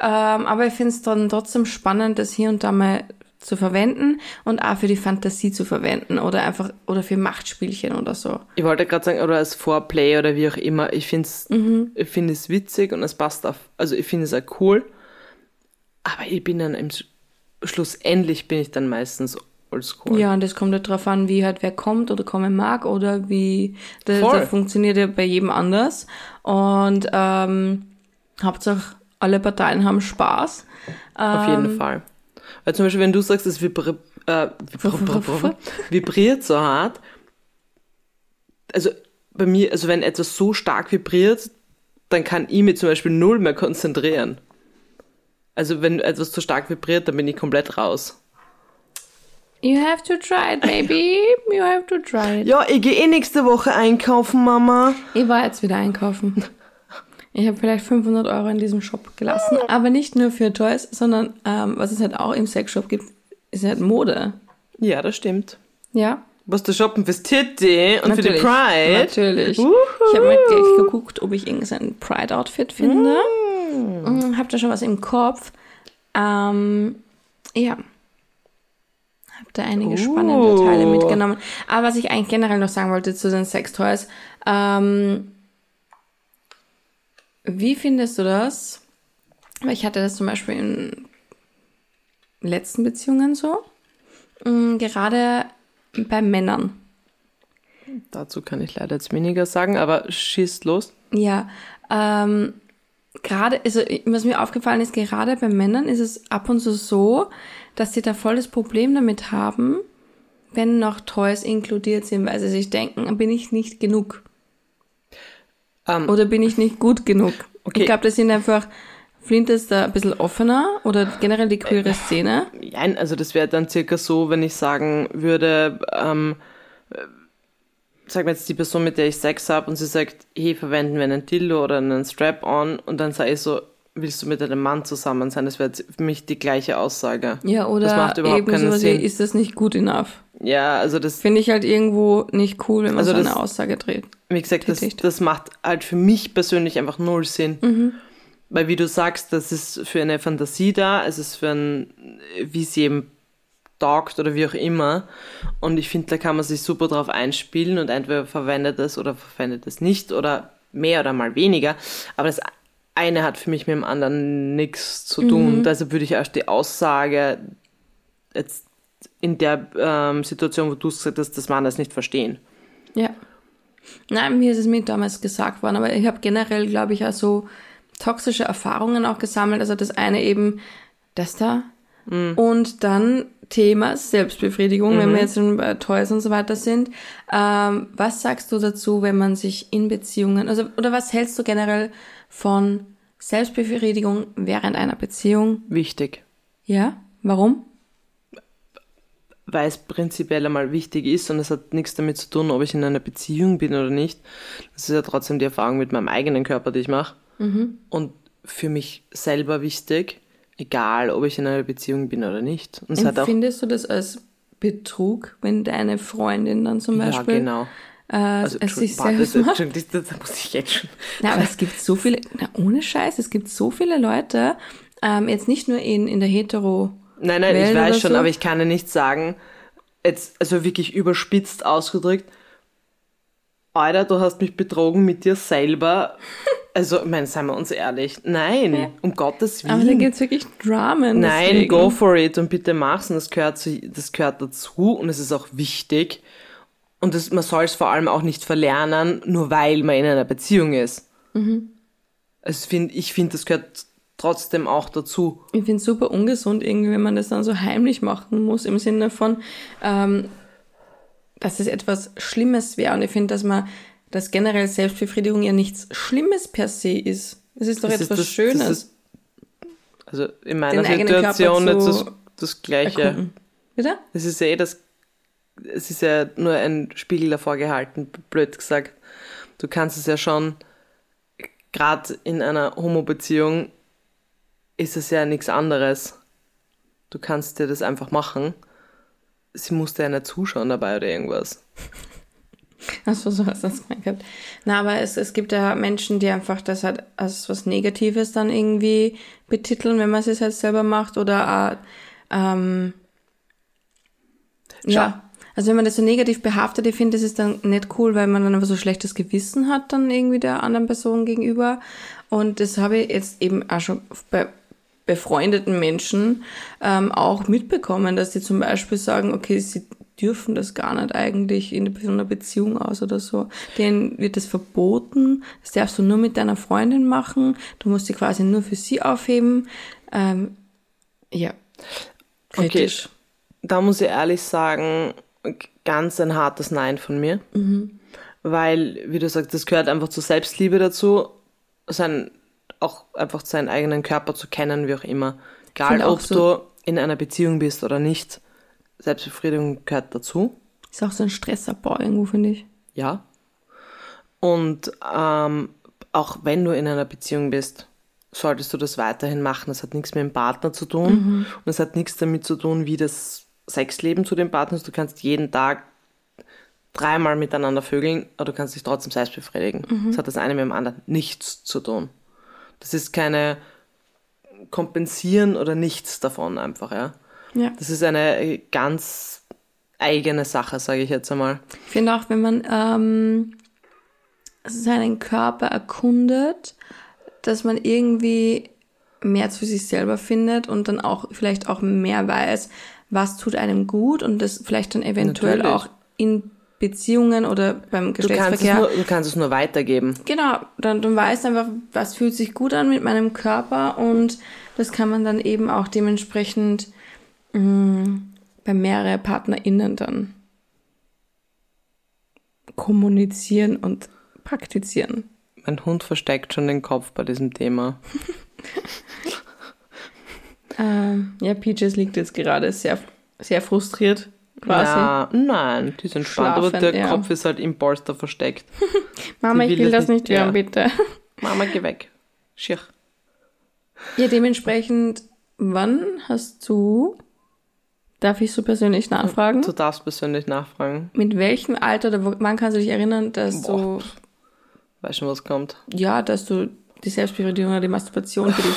[0.00, 3.04] Ähm, aber ich finde es dann trotzdem spannend, das hier und da mal
[3.38, 8.14] zu verwenden und auch für die Fantasie zu verwenden oder einfach oder für Machtspielchen oder
[8.14, 8.40] so.
[8.56, 10.92] Ich wollte gerade sagen, oder als Foreplay oder wie auch immer.
[10.92, 11.92] Ich finde es Mhm.
[11.94, 13.56] ich find es witzig und es passt auf.
[13.76, 14.84] Also ich finde es auch cool.
[16.04, 17.04] Aber ich bin dann im Sch-
[17.62, 19.36] schlussendlich bin ich dann meistens
[19.70, 20.18] oldschool.
[20.18, 23.28] Ja, und das kommt halt drauf an, wie halt wer kommt oder kommen mag oder
[23.28, 26.06] wie das, das funktioniert ja bei jedem anders.
[26.42, 27.86] Und ähm,
[28.42, 30.66] Hauptsache alle Parteien haben Spaß.
[31.14, 32.02] Auf Ähm, jeden Fall.
[32.64, 33.94] Weil zum Beispiel, wenn du sagst, es vibri
[34.26, 34.48] äh,
[34.80, 35.52] vibri
[35.90, 37.00] vibriert so hart,
[38.72, 38.90] also
[39.32, 41.50] bei mir, also wenn etwas so stark vibriert,
[42.08, 44.38] dann kann ich mich zum Beispiel null mehr konzentrieren.
[45.54, 48.22] Also wenn etwas zu stark vibriert, dann bin ich komplett raus.
[49.60, 51.18] You have to try it, baby.
[51.50, 52.46] You have to try it.
[52.46, 54.94] Ja, ich gehe eh nächste Woche einkaufen, Mama.
[55.14, 56.44] Ich war jetzt wieder einkaufen.
[57.32, 61.34] Ich habe vielleicht 500 Euro in diesem Shop gelassen, aber nicht nur für Toys, sondern
[61.44, 63.04] ähm, was es halt auch im Sexshop gibt,
[63.50, 64.32] ist halt Mode.
[64.78, 65.58] Ja, das stimmt.
[65.92, 68.98] Ja, Was du shoppen fürs Titty und für die Natürlich, Pride.
[68.98, 69.58] Natürlich.
[69.58, 69.72] Uhu.
[70.10, 73.16] Ich habe mal gleich geguckt, ob ich irgendein Pride-Outfit finde.
[73.72, 74.36] Mm.
[74.36, 75.52] Hab da schon was im Kopf.
[76.14, 76.96] Ähm,
[77.54, 77.76] ja.
[79.38, 79.96] Hab da einige Uh.
[79.96, 81.38] spannende Teile mitgenommen.
[81.66, 84.08] Aber was ich eigentlich generell noch sagen wollte zu den Sextoys,
[84.46, 85.32] ähm,
[87.44, 88.82] wie findest du das?
[89.60, 91.08] Weil ich hatte das zum Beispiel in
[92.40, 93.64] letzten Beziehungen so.
[94.44, 95.46] Mm, Gerade
[95.96, 96.78] bei Männern.
[98.10, 100.92] Dazu kann ich leider jetzt weniger sagen, aber schießt los.
[101.10, 101.48] Ja,
[101.90, 102.54] ähm,
[103.22, 107.30] gerade, also was mir aufgefallen ist, gerade bei Männern ist es ab und zu so,
[107.78, 109.78] dass sie da voll das Problem damit haben,
[110.52, 114.24] wenn noch Toys inkludiert sind, weil sie sich denken, bin ich nicht genug
[115.86, 117.34] Ähm, oder bin ich nicht gut genug.
[117.62, 117.80] Okay.
[117.80, 118.66] Ich glaube, das sind einfach,
[119.20, 122.46] Flint ist da ein bisschen offener oder generell die queere Szene.
[122.72, 126.36] Nein, also das wäre dann circa so, wenn ich sagen würde, ähm,
[126.90, 126.98] äh,
[128.08, 130.96] sag mir jetzt die Person, mit der ich Sex habe und sie sagt, hey, verwenden
[130.96, 133.60] wir einen Dildo oder einen Strap-on und dann sage ich so,
[134.02, 135.44] willst du mit einem Mann zusammen sein?
[135.44, 137.38] Das wäre für mich die gleiche Aussage.
[137.44, 139.00] Ja, Das oder macht überhaupt eben keinen Sinn.
[139.00, 140.08] ist das nicht gut enough?
[140.40, 143.36] Ja, also das, Finde ich halt irgendwo nicht cool, wenn man Also so das- eine
[143.36, 144.04] Aussage dreht.
[144.28, 147.58] wie gesagt, das, das macht halt für mich persönlich einfach null Sinn.
[147.60, 147.92] Mhm.
[148.50, 151.92] Weil wie du sagst, das ist für eine Fantasie da, es ist für ein,
[152.42, 153.08] wie es jedem
[153.78, 155.06] taugt oder wie auch immer.
[155.60, 159.14] Und ich finde, da kann man sich super drauf einspielen und entweder verwendet es oder
[159.14, 161.76] verwendet es nicht oder mehr oder mal weniger.
[162.16, 162.40] Aber das
[162.98, 165.58] eine hat für mich mit dem anderen nichts zu tun.
[165.58, 165.62] Mhm.
[165.62, 167.38] Deshalb würde ich erst die Aussage
[168.34, 168.66] jetzt
[169.20, 172.38] in der ähm, Situation, wo du gesagt hast, dass man das nicht verstehen.
[172.94, 173.10] Ja.
[174.10, 177.12] Nein, mir ist es mir damals gesagt worden, aber ich habe generell, glaube ich, auch
[177.12, 177.48] so
[178.00, 179.60] toxische Erfahrungen auch gesammelt.
[179.60, 180.60] Also das eine eben
[181.14, 181.62] das da.
[182.06, 182.32] Mhm.
[182.36, 184.98] Und dann Thema Selbstbefriedigung, mhm.
[184.98, 186.90] wenn wir jetzt bei Toys und so weiter sind.
[187.32, 191.44] Ähm, was sagst du dazu, wenn man sich in Beziehungen, also oder was hältst du
[191.44, 191.90] generell
[192.28, 192.86] von
[193.18, 195.62] Selbstbefriedigung während einer Beziehung?
[195.68, 196.24] Wichtig.
[196.64, 196.96] Ja?
[197.22, 197.64] Warum?
[199.46, 202.74] Weil es prinzipiell einmal wichtig ist und es hat nichts damit zu tun, ob ich
[202.74, 204.20] in einer Beziehung bin oder nicht.
[204.74, 207.16] Das ist ja trotzdem die Erfahrung mit meinem eigenen Körper, die ich mache.
[207.38, 207.78] Mhm.
[207.88, 208.12] Und
[208.44, 210.20] für mich selber wichtig
[210.58, 212.82] egal ob ich in einer Beziehung bin oder nicht.
[212.86, 214.22] Und Empfindest du das als
[214.60, 217.66] Betrug, wenn deine Freundin dann zum Beispiel ja, genau.
[218.08, 219.60] Äh, also, es sich selbst das, macht?
[219.60, 220.90] Das muss ich jetzt schon.
[221.20, 224.56] Na, aber es gibt so viele, na, ohne Scheiß, es gibt so viele Leute,
[225.02, 226.90] ähm, jetzt nicht nur in, in der Hetero.
[227.20, 228.18] Nein, nein, Welt ich weiß schon, so.
[228.18, 229.36] aber ich kann ja nicht sagen,
[230.04, 232.24] jetzt, also wirklich überspitzt ausgedrückt,
[233.74, 236.16] Alter, du hast mich betrogen mit dir selber.
[236.74, 238.18] Also, ich meine, seien wir uns ehrlich.
[238.24, 238.90] Nein, ja.
[239.02, 239.74] um Gottes Willen.
[239.74, 241.20] Aber da gibt es wirklich Dramen.
[241.20, 241.68] Nein, deswegen.
[241.68, 243.10] go for it und bitte mach's.
[243.10, 246.22] Und das gehört, zu, das gehört dazu und es ist auch wichtig.
[247.00, 250.24] Und das, man soll es vor allem auch nicht verlernen, nur weil man in einer
[250.24, 251.08] Beziehung ist.
[251.32, 251.70] Mhm.
[252.42, 255.42] Also find, ich finde, das gehört trotzdem auch dazu.
[255.52, 258.78] Ich finde es super ungesund, irgendwie, wenn man das dann so heimlich machen muss, im
[258.78, 259.42] Sinne von,
[259.82, 260.28] ähm,
[261.38, 262.94] dass es etwas Schlimmes wäre.
[262.94, 263.68] Und ich finde, dass man
[264.10, 267.42] dass generell Selbstbefriedigung ja nichts Schlimmes per se ist.
[267.56, 268.58] Es ist doch das etwas ist das, Schönes.
[268.58, 268.94] Das ist,
[270.06, 272.04] also in meiner Situation nicht das,
[272.36, 273.02] das Gleiche.
[273.02, 273.32] Erkunden.
[273.76, 273.98] Bitte?
[274.12, 274.78] Es ist ja eh das,
[275.64, 278.92] es ist ja nur ein Spiegel davor gehalten, blöd gesagt.
[279.58, 280.56] Du kannst es ja schon,
[281.72, 283.70] gerade in einer Homo-Beziehung
[284.76, 286.18] ist es ja nichts anderes.
[287.10, 288.54] Du kannst dir das einfach machen.
[289.54, 291.64] Sie musste ja nicht zuschauen dabei oder irgendwas.
[293.04, 294.24] Achso, so hast du das gemeint
[294.64, 298.50] Na, aber es, es gibt ja Menschen, die einfach das halt als was Negatives dann
[298.50, 299.18] irgendwie
[299.48, 301.78] betiteln, wenn man es jetzt halt selber macht oder
[302.30, 302.94] ähm,
[304.84, 305.27] ja.
[305.58, 308.28] Also wenn man das so negativ behaftet, ich finde, das ist dann nicht cool, weil
[308.28, 311.80] man dann einfach so schlechtes Gewissen hat dann irgendwie der anderen Person gegenüber.
[312.28, 314.46] Und das habe ich jetzt eben auch schon bei
[315.04, 316.44] befreundeten Menschen
[316.80, 319.84] ähm, auch mitbekommen, dass die zum Beispiel sagen, okay, sie
[320.22, 323.48] dürfen das gar nicht eigentlich in einer Beziehung aus oder so.
[323.78, 325.42] Denen wird das verboten.
[325.64, 327.56] Das darfst du nur mit deiner Freundin machen.
[327.80, 329.68] Du musst sie quasi nur für sie aufheben.
[330.12, 330.56] Ähm,
[331.34, 331.52] ja,
[332.50, 333.06] kritisch.
[333.06, 333.14] Okay.
[333.62, 335.14] Da muss ich ehrlich sagen,
[335.84, 337.40] ganz ein hartes Nein von mir.
[337.52, 337.98] Mhm.
[338.42, 341.30] Weil, wie du sagst, das gehört einfach zur Selbstliebe dazu,
[341.86, 342.30] sein,
[342.80, 345.38] auch einfach seinen eigenen Körper zu kennen, wie auch immer.
[345.74, 348.40] Egal, ob so du in einer Beziehung bist oder nicht
[348.98, 350.56] Selbstbefriedigung gehört dazu.
[350.90, 352.66] Ist auch so ein Stressabbau irgendwo, finde ich.
[352.94, 353.24] Ja.
[354.40, 355.70] Und ähm,
[356.12, 357.88] auch wenn du in einer Beziehung bist,
[358.32, 359.66] solltest du das weiterhin machen.
[359.66, 361.46] Das hat nichts mit dem Partner zu tun mhm.
[361.56, 364.88] und es hat nichts damit zu tun, wie das Sexleben zu dem Partner ist.
[364.88, 365.84] Du kannst jeden Tag
[366.92, 369.84] dreimal miteinander vögeln, aber du kannst dich trotzdem selbst befriedigen.
[369.88, 370.08] Mhm.
[370.08, 372.08] Das hat das eine mit dem anderen nichts zu tun.
[372.80, 373.56] Das ist keine
[374.70, 377.14] Kompensieren oder nichts davon einfach, ja.
[377.54, 377.72] Ja.
[377.78, 379.42] Das ist eine ganz
[379.98, 381.60] eigene Sache, sage ich jetzt einmal.
[381.86, 383.54] Ich finde auch, wenn man ähm,
[384.64, 386.74] seinen Körper erkundet,
[387.42, 388.70] dass man irgendwie
[389.22, 392.68] mehr zu sich selber findet und dann auch vielleicht auch mehr weiß,
[393.10, 395.74] was tut einem gut und das vielleicht dann eventuell Natürlich.
[395.74, 398.74] auch in Beziehungen oder beim Geschlechtsverkehr.
[398.76, 400.14] Du kannst es nur, du kannst es nur weitergeben.
[400.24, 404.38] Genau, dann, dann weißt einfach, was fühlt sich gut an mit meinem Körper und
[404.76, 406.88] das kann man dann eben auch dementsprechend
[407.52, 408.20] mh,
[408.64, 410.34] bei mehreren PartnerInnen dann
[412.76, 414.08] kommunizieren und
[414.44, 415.24] praktizieren.
[415.66, 417.98] Mein Hund versteckt schon den Kopf bei diesem Thema.
[420.78, 422.98] ähm, ja, Peaches liegt jetzt gerade sehr,
[423.38, 424.28] sehr frustriert.
[424.60, 424.90] Quasi.
[424.90, 427.08] Ja, nein, die sind entspannt, aber der ja.
[427.08, 428.64] Kopf ist halt im Polster versteckt.
[429.40, 430.50] Mama, will ich will das nicht hören, ja.
[430.50, 430.86] bitte.
[431.40, 432.10] Mama, geh weg.
[432.56, 432.78] Schier.
[434.16, 435.22] Ja, dementsprechend,
[435.58, 437.18] wann hast du
[438.20, 439.62] Darf ich so persönlich nachfragen?
[439.62, 441.10] Du darfst persönlich nachfragen.
[441.14, 444.00] Mit welchem Alter oder wann kannst du dich erinnern, dass Boah.
[444.00, 444.04] du.
[445.02, 445.76] Weißt du, was kommt?
[445.92, 446.68] Ja, dass du
[447.04, 448.74] die Selbstbefriedigung oder die Masturbation für dich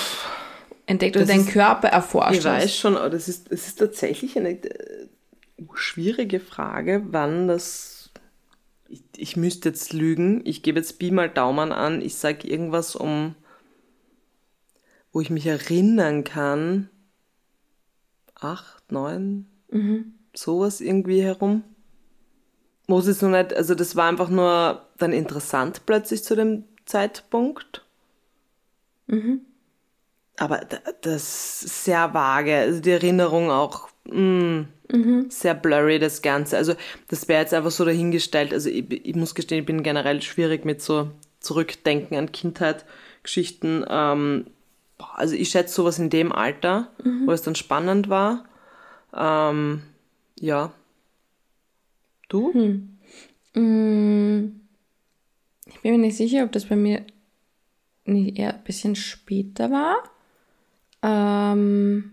[0.86, 2.78] entdeckt oder deinen Körper erforscht Ich weiß hast.
[2.78, 5.08] schon, aber das ist, das ist tatsächlich eine äh,
[5.76, 8.12] schwierige Frage, wann das.
[8.90, 10.42] Ich, ich müsste jetzt lügen.
[10.44, 12.02] Ich gebe jetzt Pi mal Daumen an.
[12.02, 13.36] Ich sage irgendwas um,
[15.14, 16.90] wo ich mich erinnern kann.
[18.36, 19.46] Acht, neun,
[20.34, 21.64] sowas irgendwie herum.
[22.88, 26.66] Wo es jetzt noch nicht, also das war einfach nur dann interessant plötzlich zu dem
[26.86, 27.86] Zeitpunkt.
[30.38, 34.66] Aber da- das ist sehr vage, also die Erinnerung auch mh,
[35.30, 36.58] sehr blurry, das Ganze.
[36.58, 36.74] Also
[37.10, 38.54] das wäre jetzt einfach so dahingestellt.
[38.54, 42.86] Also ich, ich muss gestehen, ich bin generell schwierig mit so Zurückdenken an Kindheit,
[43.24, 43.86] Geschichten.
[43.88, 44.48] Ähm,
[44.98, 46.90] also ich schätze sowas in dem Alter,
[47.28, 48.46] wo es dann spannend war.
[49.14, 49.84] Ähm,
[50.40, 50.72] ja.
[52.30, 52.52] Du?
[53.54, 54.62] Mm,
[55.68, 57.06] Ich bin mir nicht sicher, ob das bei mir
[58.06, 59.98] nicht eher ein bisschen später war.
[61.04, 62.12] Ähm,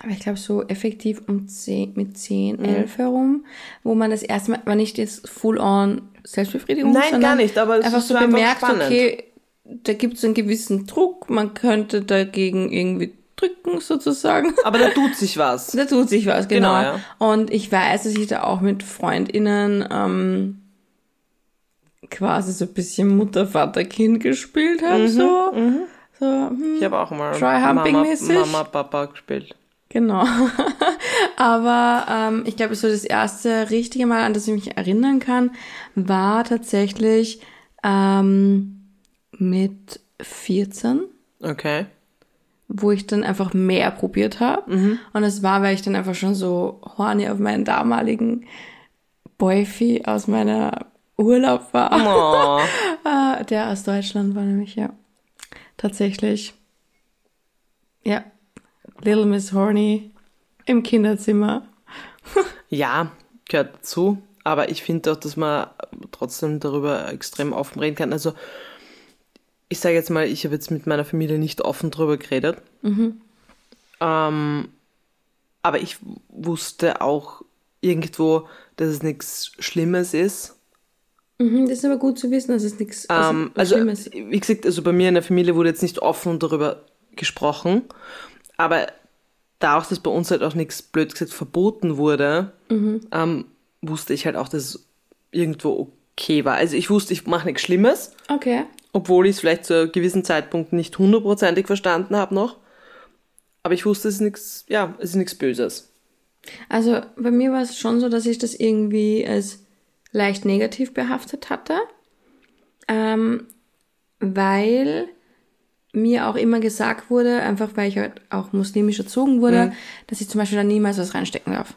[0.00, 2.64] aber ich glaube so effektiv um 10, mit 10, Mhm.
[2.64, 3.44] 11 herum,
[3.82, 7.56] wo man das erste Mal, war nicht jetzt full on Selbstbefriedigung, Nein, sondern gar nicht,
[7.58, 8.82] aber es einfach ist so einfach bemerkt, spannend.
[8.84, 9.24] okay,
[9.64, 14.54] da gibt es einen gewissen Druck, man könnte dagegen irgendwie drücken sozusagen.
[14.64, 15.68] Aber da tut sich was.
[15.68, 16.68] Da tut sich was, genau.
[16.78, 17.00] Genau, ja.
[17.18, 20.60] Und ich weiß, dass ich da auch mit FreundInnen ähm,
[22.10, 25.04] quasi so ein bisschen Mutter, Vater, Kind gespielt habe.
[25.04, 25.52] Mhm, so.
[26.18, 28.28] So hm, Ich habe auch mal Try-Humping-mäßig?
[28.34, 29.54] Mama, Mama, Papa gespielt.
[29.88, 30.24] genau.
[31.36, 35.50] Aber ähm, ich glaube, so das erste richtige Mal, an das ich mich erinnern kann,
[35.94, 37.40] war tatsächlich
[37.82, 38.84] ähm,
[39.36, 41.00] mit 14
[41.42, 41.86] Okay.
[42.68, 44.98] wo ich dann einfach mehr probiert habe.
[45.12, 48.46] Und es war, weil ich dann einfach schon so horny auf meinen damaligen
[49.36, 50.86] Boyfie aus meiner
[51.18, 51.90] Urlaub war.
[53.04, 53.42] Oh.
[53.50, 54.90] Der aus Deutschland war nämlich, ja.
[55.84, 56.54] Tatsächlich.
[58.04, 58.24] Ja.
[59.02, 60.12] Little Miss Horny
[60.64, 61.68] im Kinderzimmer.
[62.70, 63.12] Ja,
[63.50, 64.22] gehört dazu.
[64.44, 65.68] Aber ich finde auch, dass man
[66.10, 68.14] trotzdem darüber extrem offen reden kann.
[68.14, 68.32] Also,
[69.68, 72.62] ich sage jetzt mal, ich habe jetzt mit meiner Familie nicht offen drüber geredet.
[74.00, 74.68] Ähm,
[75.60, 77.42] aber ich wusste auch
[77.82, 80.56] irgendwo, dass es nichts Schlimmes ist.
[81.38, 84.66] Mhm, das ist aber gut zu wissen, dass es nichts Ähm, also, Schlimmes wie gesagt,
[84.66, 86.84] also bei mir in der Familie wurde jetzt nicht offen darüber
[87.16, 87.82] gesprochen,
[88.56, 88.86] aber
[89.58, 93.46] da auch, dass bei uns halt auch nichts, blöd gesagt, verboten wurde, ähm,
[93.82, 94.86] wusste ich halt auch, dass es
[95.30, 96.54] irgendwo okay war.
[96.54, 98.64] Also ich wusste, ich mache nichts Schlimmes, Okay.
[98.92, 102.58] obwohl ich es vielleicht zu einem gewissen Zeitpunkt nicht hundertprozentig verstanden habe noch.
[103.62, 105.90] Aber ich wusste, es ist nichts, ja, es ist nichts Böses.
[106.68, 109.60] Also bei mir war es schon so, dass ich das irgendwie als
[110.14, 111.74] leicht negativ behaftet hatte,
[112.88, 113.46] ähm,
[114.20, 115.08] weil
[115.92, 119.72] mir auch immer gesagt wurde, einfach weil ich halt auch muslimisch erzogen wurde,
[120.06, 121.74] dass ich zum Beispiel da niemals was reinstecken darf.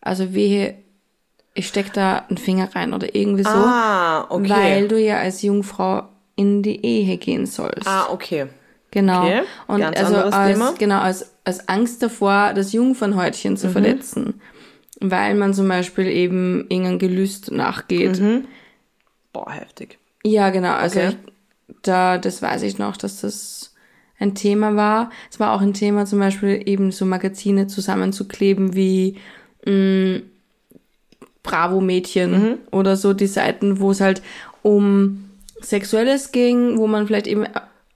[0.00, 0.74] Also wehe,
[1.54, 4.50] ich steck da einen Finger rein oder irgendwie so, Ah, okay.
[4.50, 7.86] weil du ja als Jungfrau in die Ehe gehen sollst.
[7.86, 8.46] ah, okay.
[8.90, 9.24] Genau.
[9.24, 10.72] Okay, Und ganz also als, Thema.
[10.78, 13.56] genau, als, als Angst davor, das Jungfernhäutchen Mhm.
[13.56, 14.40] zu verletzen.
[15.00, 18.20] Weil man zum Beispiel eben irgendein Gelüst nachgeht.
[18.20, 18.44] Mhm.
[19.32, 19.98] Boah, heftig.
[20.24, 20.72] Ja, genau.
[20.74, 21.08] Also Okay.
[21.68, 23.74] ich, da, das weiß ich noch, dass das
[24.18, 25.10] ein Thema war.
[25.30, 29.16] Es war auch ein Thema, zum Beispiel eben so Magazine zusammenzukleben wie
[29.66, 30.20] mh,
[31.42, 32.58] Bravo-Mädchen Mhm.
[32.70, 34.22] oder so die Seiten, wo es halt
[34.62, 35.28] um
[35.60, 37.44] Sexuelles ging, wo man vielleicht eben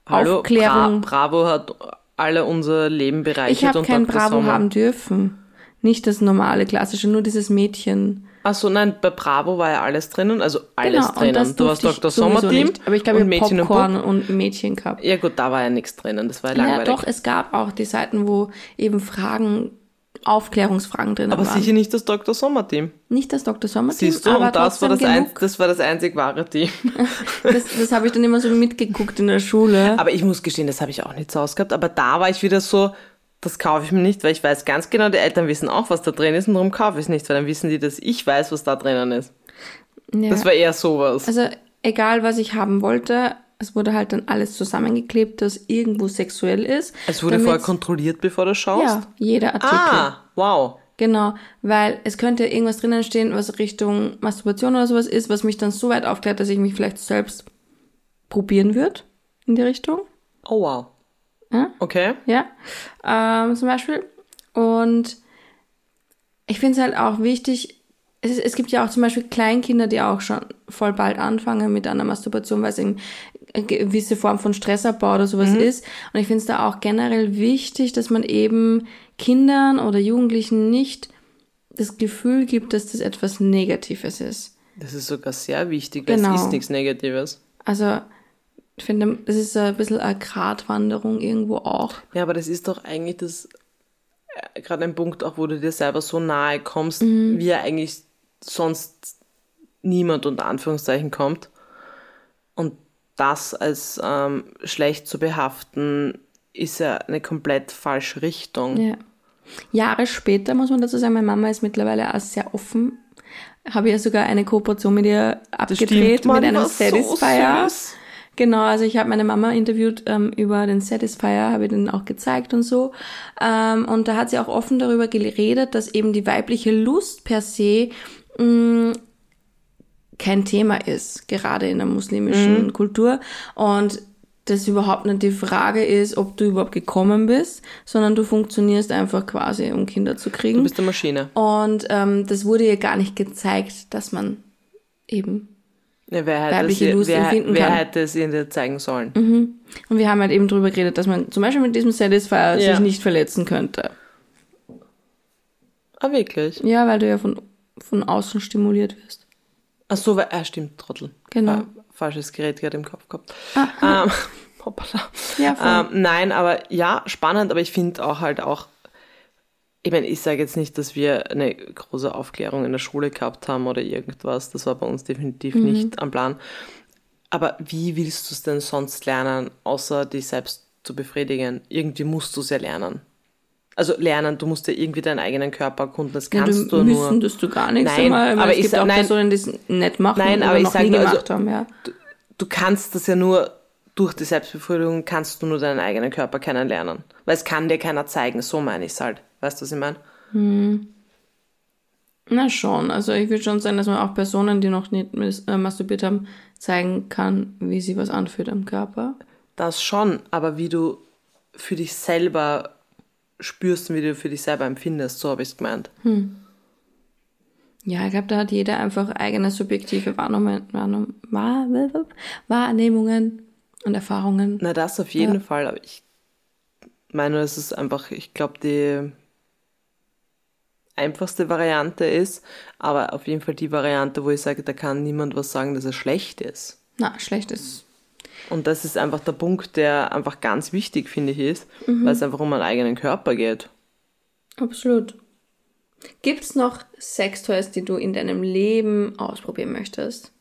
[0.06, 1.00] Hallo, Aufklärung.
[1.00, 1.74] Bra Bravo hat
[2.16, 4.06] alle unser Leben bereichert Ich habe kein.
[4.06, 5.37] Bravo haben dürfen.
[5.80, 8.24] Nicht das normale, klassische, nur dieses Mädchen.
[8.42, 11.56] Ach so, nein, bei Bravo war ja alles drinnen, also alles Genau, und das drinnen.
[11.56, 12.10] Du hast Dr.
[12.10, 12.80] Sommerteam nicht.
[12.86, 15.04] Aber ich glaube, Mädchen Popcorn und und Mädchen gehabt.
[15.04, 16.86] Ja gut, da war ja nichts drinnen, das war ja Ja, langweilig.
[16.88, 19.70] doch, es gab auch die Seiten, wo eben Fragen,
[20.24, 21.60] Aufklärungsfragen drin aber waren.
[21.60, 22.34] sicher nicht das Dr.
[22.34, 22.90] Sommerteam.
[23.08, 23.68] Nicht das Dr.
[23.68, 26.70] Sommerteam, Siehst du, aber und das war das, ein, das war das einzig wahre Team.
[27.44, 29.98] Das, das habe ich dann immer so mitgeguckt in der Schule.
[29.98, 31.72] Aber ich muss gestehen, das habe ich auch nicht so ausgehabt.
[31.72, 32.90] Aber da war ich wieder so,
[33.40, 36.02] das kaufe ich mir nicht, weil ich weiß ganz genau, die Eltern wissen auch, was
[36.02, 38.26] da drin ist und darum kaufe ich es nicht, weil dann wissen die, dass ich
[38.26, 39.32] weiß, was da drinnen ist.
[40.12, 40.30] ja.
[40.30, 41.28] Das war eher sowas.
[41.28, 41.48] Also
[41.82, 46.94] egal, was ich haben wollte, es wurde halt dann alles zusammengeklebt, das irgendwo sexuell ist.
[47.06, 48.84] Es wurde vorher kontrolliert, bevor du schaust.
[48.84, 49.78] Ja, jeder Artikel.
[49.78, 50.78] Ah, wow.
[50.96, 55.56] Genau, weil es könnte irgendwas drinnen stehen, was Richtung Masturbation oder sowas ist, was mich
[55.56, 57.44] dann so weit aufklärt, dass ich mich vielleicht selbst
[58.28, 59.02] probieren würde
[59.46, 60.00] in die Richtung.
[60.44, 60.86] Oh wow.
[61.52, 61.72] Ja?
[61.78, 62.14] Okay.
[62.26, 62.46] Ja,
[63.04, 64.04] ähm, zum Beispiel.
[64.54, 65.16] Und
[66.46, 67.78] ich finde es halt auch wichtig,
[68.20, 71.86] es, es gibt ja auch zum Beispiel Kleinkinder, die auch schon voll bald anfangen mit
[71.86, 72.96] einer Masturbation, weil es eine
[73.66, 75.84] gewisse Form von Stressabbau oder sowas ist.
[76.12, 78.86] Und ich finde es da auch generell wichtig, dass man eben
[79.18, 81.08] Kindern oder Jugendlichen nicht
[81.70, 84.56] das Gefühl gibt, dass das etwas Negatives ist.
[84.76, 86.06] Das ist sogar sehr wichtig.
[86.06, 86.34] Genau.
[86.34, 87.40] Es ist nichts Negatives.
[87.64, 88.00] Also,
[88.78, 91.94] ich finde, das ist ein bisschen eine Gratwanderung irgendwo auch.
[92.12, 93.48] Ja, aber das ist doch eigentlich das,
[94.54, 98.02] äh, gerade ein Punkt auch, wo du dir selber so nahe kommst, wie ja eigentlich
[98.40, 99.18] sonst
[99.82, 101.50] niemand unter Anführungszeichen kommt.
[102.54, 102.74] Und
[103.16, 106.18] das als ähm, schlecht zu behaften,
[106.52, 108.76] ist ja eine komplett falsche Richtung.
[108.76, 108.96] Ja.
[109.72, 112.98] Jahre später muss man dazu sagen, meine Mama ist mittlerweile auch sehr offen.
[113.68, 117.68] Habe ja sogar eine Kooperation mit ihr abgedreht Mann, mit einem so Satisfier.
[117.68, 117.94] süß.
[118.38, 122.04] Genau, also ich habe meine Mama interviewt ähm, über den Satisfier, habe ihr den auch
[122.04, 122.92] gezeigt und so.
[123.40, 127.42] Ähm, und da hat sie auch offen darüber geredet, dass eben die weibliche Lust per
[127.42, 127.88] se
[128.38, 128.92] mh,
[130.20, 133.18] kein Thema ist, gerade in der muslimischen Kultur.
[133.56, 134.02] Und
[134.44, 139.26] das überhaupt nicht die Frage ist, ob du überhaupt gekommen bist, sondern du funktionierst einfach
[139.26, 140.58] quasi, um Kinder zu kriegen.
[140.58, 141.28] Du bist eine Maschine.
[141.34, 144.36] Und ähm, das wurde ihr gar nicht gezeigt, dass man
[145.08, 145.57] eben.
[146.10, 147.76] Ja, wer hätte, Weibliche es, Lust wer, empfinden wer kann.
[147.76, 149.12] hätte es ihnen zeigen sollen?
[149.90, 152.70] Und wir haben halt eben drüber geredet, dass man zum Beispiel mit diesem Satisfier Ja.
[152.72, 153.90] sich nicht verletzen könnte.
[156.00, 156.60] Ah, wirklich?
[156.62, 157.40] Ja, weil du ja von,
[157.78, 159.26] von außen stimuliert wirst.
[159.88, 161.10] Ach so, weil, ah, stimmt, Trottel.
[161.30, 161.52] Genau.
[161.52, 163.34] Ah, falsches Gerät gerade im Kopf gehabt.
[163.82, 164.10] Ähm,
[164.64, 165.02] hoppala.
[165.38, 165.86] Ja, voll.
[165.96, 168.66] Ähm, nein, aber ja, spannend, aber ich finde auch halt auch,
[169.82, 173.48] ich meine, ich sage jetzt nicht, dass wir eine große Aufklärung in der Schule gehabt
[173.48, 174.50] haben oder irgendwas.
[174.50, 175.62] Das war bei uns definitiv Mhm.
[175.64, 176.36] nicht am Plan.
[177.30, 181.60] Aber wie willst du es denn sonst lernen, außer dich selbst zu befriedigen?
[181.68, 183.00] Irgendwie musst du es ja lernen.
[183.76, 186.12] Also lernen, du musst ja irgendwie deinen eigenen Körper erkunden.
[186.14, 187.20] Das Ja, kannst du du, müssen nur.
[187.20, 188.96] das du gar nichts Nein, weil aber es ich gibt sag- auch nein.
[188.96, 191.48] Personen, die es nicht machen Nein, aber ich noch sag nie nur, also- gemacht haben,
[191.48, 191.66] ja.
[192.38, 193.52] du kannst das ja nur
[193.94, 197.04] durch die Selbstbefriedigung kannst du nur deinen eigenen Körper kennenlernen.
[197.24, 199.20] Weil es kann dir keiner zeigen, so meine ich es halt.
[199.40, 199.96] Weißt du, was ich meine?
[202.30, 205.56] Na schon, also ich würde schon sagen, dass man auch Personen, die noch nicht äh,
[205.56, 206.26] masturbiert haben,
[206.58, 209.14] zeigen kann, wie sie was anfühlt am Körper.
[209.56, 210.98] Das schon, aber wie du
[211.54, 212.74] für dich selber
[213.40, 215.90] spürst und wie du für dich selber empfindest, so habe ich es gemeint.
[217.84, 221.66] Ja, ich glaube, da hat jeder einfach eigene subjektive Wahrnehmungen, Wahrnehm, Wahr,
[222.48, 223.42] Wahrnehmungen
[223.84, 224.58] und Erfahrungen.
[224.60, 225.40] Na, das auf jeden Ja.
[225.40, 226.02] Fall, aber ich
[227.12, 229.12] meine, es ist einfach, ich glaube, die
[230.98, 232.42] einfachste Variante ist,
[232.78, 235.84] aber auf jeden Fall die Variante, wo ich sage, da kann niemand was sagen, dass
[235.84, 236.78] es schlecht ist.
[236.98, 237.84] Na, schlecht ist.
[238.50, 242.04] Und das ist einfach der Punkt, der einfach ganz wichtig, finde ich, ist, Mhm.
[242.04, 243.68] weil es einfach um einen eigenen Körper geht.
[244.56, 245.14] Absolut.
[246.22, 250.32] Gibt's noch Sextoys, die du in deinem Leben ausprobieren möchtest?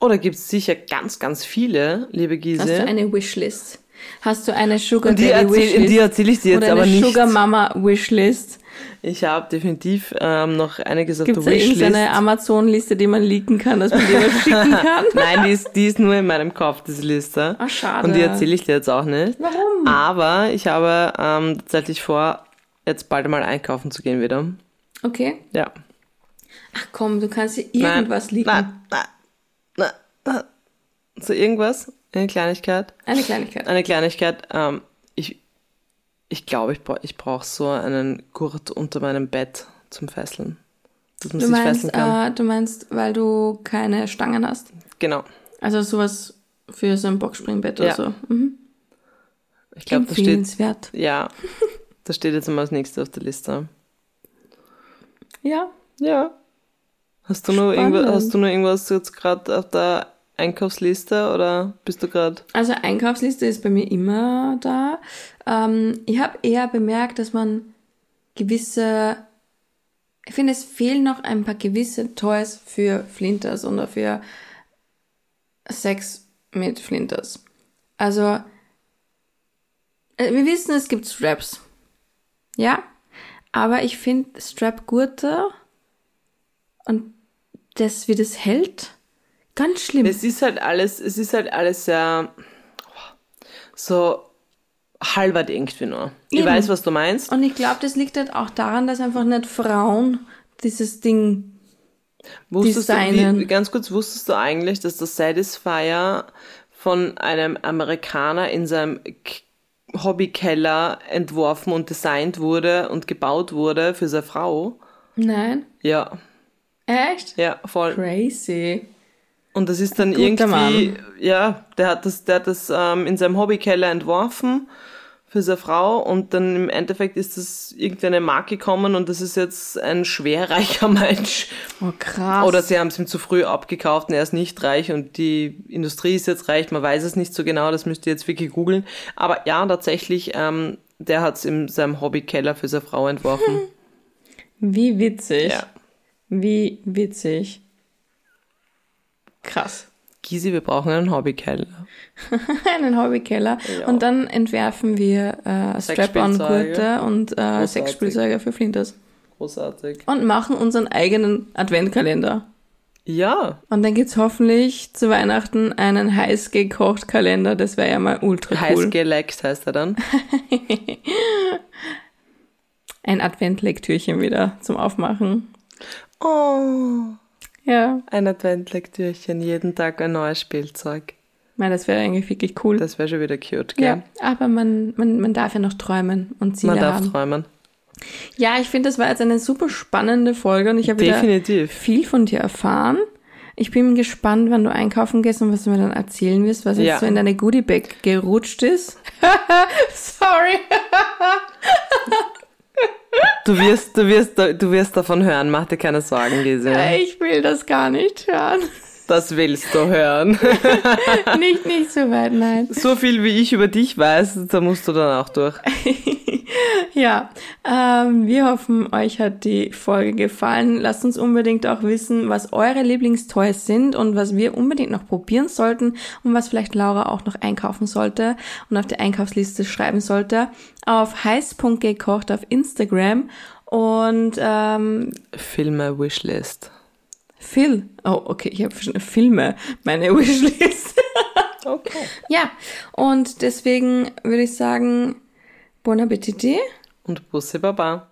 [0.00, 3.78] Oder gibt es sicher ganz, ganz viele, liebe Hast du eine Wishlist?
[4.22, 5.88] Hast du eine Sugar Daddy erzähl- Wishlist?
[5.90, 7.04] die erzähle ich dir jetzt Oder aber eine nicht.
[7.04, 8.58] Sugar Mama Wishlist?
[9.02, 11.80] Ich habe definitiv ähm, noch einiges auf Gibt es der Wishlist.
[11.80, 15.04] irgendeine Amazon-Liste, die man leaken kann, dass man die was schicken kann?
[15.14, 17.56] Nein, die ist, die ist nur in meinem Kopf, diese Liste.
[17.58, 18.06] Ach, schade.
[18.06, 19.38] Und die erzähle ich dir jetzt auch nicht.
[19.40, 19.86] Warum?
[19.86, 22.44] Aber ich habe ähm, tatsächlich vor,
[22.86, 24.44] jetzt bald mal einkaufen zu gehen wieder.
[25.02, 25.38] Okay.
[25.52, 25.72] Ja.
[26.74, 28.52] Ach komm, du kannst dir irgendwas leaken.
[28.52, 28.74] Nein,
[29.76, 29.90] nein,
[30.24, 30.42] nein.
[31.16, 31.92] So irgendwas?
[32.12, 32.92] Eine Kleinigkeit?
[33.06, 33.66] Eine Kleinigkeit.
[33.68, 34.48] Eine Kleinigkeit.
[34.52, 34.82] Ähm,
[36.30, 40.56] ich glaube, ich, bra ich brauche so einen Gurt unter meinem Bett zum Fesseln.
[41.20, 42.32] Dass man Du sich meinst, fesseln kann.
[42.32, 44.72] äh, du meinst, weil du keine Stangen hast?
[44.98, 45.24] genau.
[45.60, 46.34] Also sowas
[46.70, 47.94] für so ein Boxspringbett oder Ja.
[47.94, 48.14] so.
[48.28, 48.54] Mhm.
[49.76, 50.58] Ich glaube, da steht.
[50.94, 51.28] Ja.
[52.04, 53.68] Das steht jetzt immer als nächstes auf der Liste.
[55.42, 55.70] Ja.
[56.00, 56.30] Ja.
[57.24, 57.94] Hast du nur Spannend.
[57.96, 60.06] irgendwas, hast du nur irgendwas jetzt gerade auf der
[60.40, 62.42] Einkaufsliste oder bist du gerade?
[62.52, 65.00] Also Einkaufsliste ist bei mir immer da.
[65.46, 67.74] Ähm, ich habe eher bemerkt, dass man
[68.34, 69.16] gewisse,
[70.26, 74.20] ich finde, es fehlen noch ein paar gewisse Toys für Flinters oder für
[75.68, 77.44] Sex mit Flinters.
[77.96, 78.40] Also,
[80.16, 81.60] äh, wir wissen, es gibt Straps.
[82.56, 82.82] Ja,
[83.52, 85.48] aber ich finde Strap-Gurte
[86.84, 87.14] und
[87.74, 88.94] das, wie das hält,
[89.54, 90.06] ganz schlimm.
[90.06, 92.32] Es ist halt alles, es ist halt alles sehr
[93.74, 94.22] so
[95.02, 96.12] halbert irgendwie nur.
[96.30, 96.48] Ich Eben.
[96.48, 97.32] weiß, was du meinst.
[97.32, 100.26] Und ich glaube, das liegt halt auch daran, dass einfach nicht Frauen
[100.62, 101.56] dieses Ding.
[102.50, 103.38] Wusstest du, Designen.
[103.40, 106.26] wie, ganz kurz, wusstest du eigentlich, dass das Satisfier
[106.70, 109.00] von einem Amerikaner in seinem
[109.94, 114.78] Hobbykeller entworfen und designt wurde und gebaut wurde für seine Frau?
[115.16, 116.18] Nein, Ja.
[116.86, 117.36] Echt?
[117.38, 117.94] Ja, voll.
[117.94, 118.86] Crazy.
[119.52, 120.98] Und das ist dann Guter irgendwie, Mann.
[121.18, 124.68] ja, der hat das, der hat das ähm, in seinem Hobbykeller entworfen
[125.30, 129.20] für seine Frau und dann im Endeffekt ist das irgendwie eine Marke gekommen und das
[129.20, 131.46] ist jetzt ein schwerreicher Mensch.
[131.80, 132.44] Oh, krass.
[132.46, 135.62] Oder sie haben es ihm zu früh abgekauft und er ist nicht reich und die
[135.68, 138.50] Industrie ist jetzt reich, man weiß es nicht so genau, das müsst ihr jetzt wirklich
[138.50, 138.84] googeln.
[139.14, 143.60] Aber ja, tatsächlich, ähm, der hat es in seinem Hobbykeller für seine Frau entworfen.
[144.58, 145.52] Wie witzig.
[145.52, 145.62] ja.
[146.28, 147.62] Wie witzig.
[149.42, 149.86] Krass.
[150.22, 151.86] Gysi, wir brauchen einen Hobbykeller.
[152.76, 153.56] Einen Hobbykeller.
[153.80, 153.88] Ja.
[153.88, 158.94] Und dann entwerfen wir äh, Strap-on-Gurte und äh, Sexspielzeuge für Flinters.
[159.38, 160.06] Großartig.
[160.06, 162.46] Und machen unseren eigenen Adventkalender.
[163.06, 167.56] Ja, Und dann gibt's hoffentlich zu Weihnachten einen heiß gekocht Kalender.
[167.56, 168.90] Das wäre ja mal ultra heiß cool.
[168.90, 169.96] geleckt heißt er dann.
[173.02, 175.48] Ein Adventlektürchen wieder zum Aufmachen.
[176.20, 177.14] Oh,
[177.64, 181.14] Ja, ein Adventlektürchen, jeden Tag ein neues Spielzeug.
[181.56, 182.78] weil das wäre eigentlich wirklich cool.
[182.78, 183.86] Das wäre schon wieder cute, gell?
[183.86, 187.12] ja, aber man, man, man darf ja noch träumen und Ziele Man darf haben.
[187.12, 187.44] träumen.
[188.36, 191.70] Ja, ich finde, das war jetzt eine super spannende Folge und ich habe wieder Definitiv.
[191.70, 192.96] viel von dir erfahren.
[193.56, 196.78] Ich bin gespannt, wann du einkaufen gehst und was du mir dann erzählen wirst, was
[196.78, 196.84] Ja.
[196.84, 198.98] jetzt so in deine Goodiebag gerutscht ist.
[199.92, 200.56] Sorry.
[203.44, 206.72] Du wirst, du wirst, du wirst davon hören, mach dir keine Sorgen, Lise.
[207.00, 208.60] Ich will das gar nicht hören.
[209.10, 210.38] Das willst du hören.
[211.40, 212.68] nicht, nicht so weit, nein.
[212.70, 215.56] So viel wie ich über dich weiß, da musst du dann auch durch.
[216.92, 217.30] Ja,
[217.64, 220.80] ähm, wir hoffen, euch hat die Folge gefallen.
[220.80, 225.48] Lasst uns unbedingt auch wissen, was eure Lieblingstoys sind und was wir unbedingt noch probieren
[225.48, 225.94] sollten
[226.24, 228.36] und was vielleicht Laura auch noch einkaufen sollte
[228.68, 230.48] und auf die Einkaufsliste schreiben sollte.
[230.84, 233.30] Auf heiß.gekocht auf Instagram
[233.64, 236.72] und ähm, Filme Wishlist.
[237.40, 237.88] Phil.
[238.04, 241.00] Oh, okay, ich habe schon Filme, meine Wishlist.
[241.64, 242.06] Okay.
[242.28, 242.50] ja,
[242.92, 245.16] und deswegen würde ich sagen,
[245.82, 246.58] Bon Appetit.
[247.02, 248.09] Und Bussi Baba.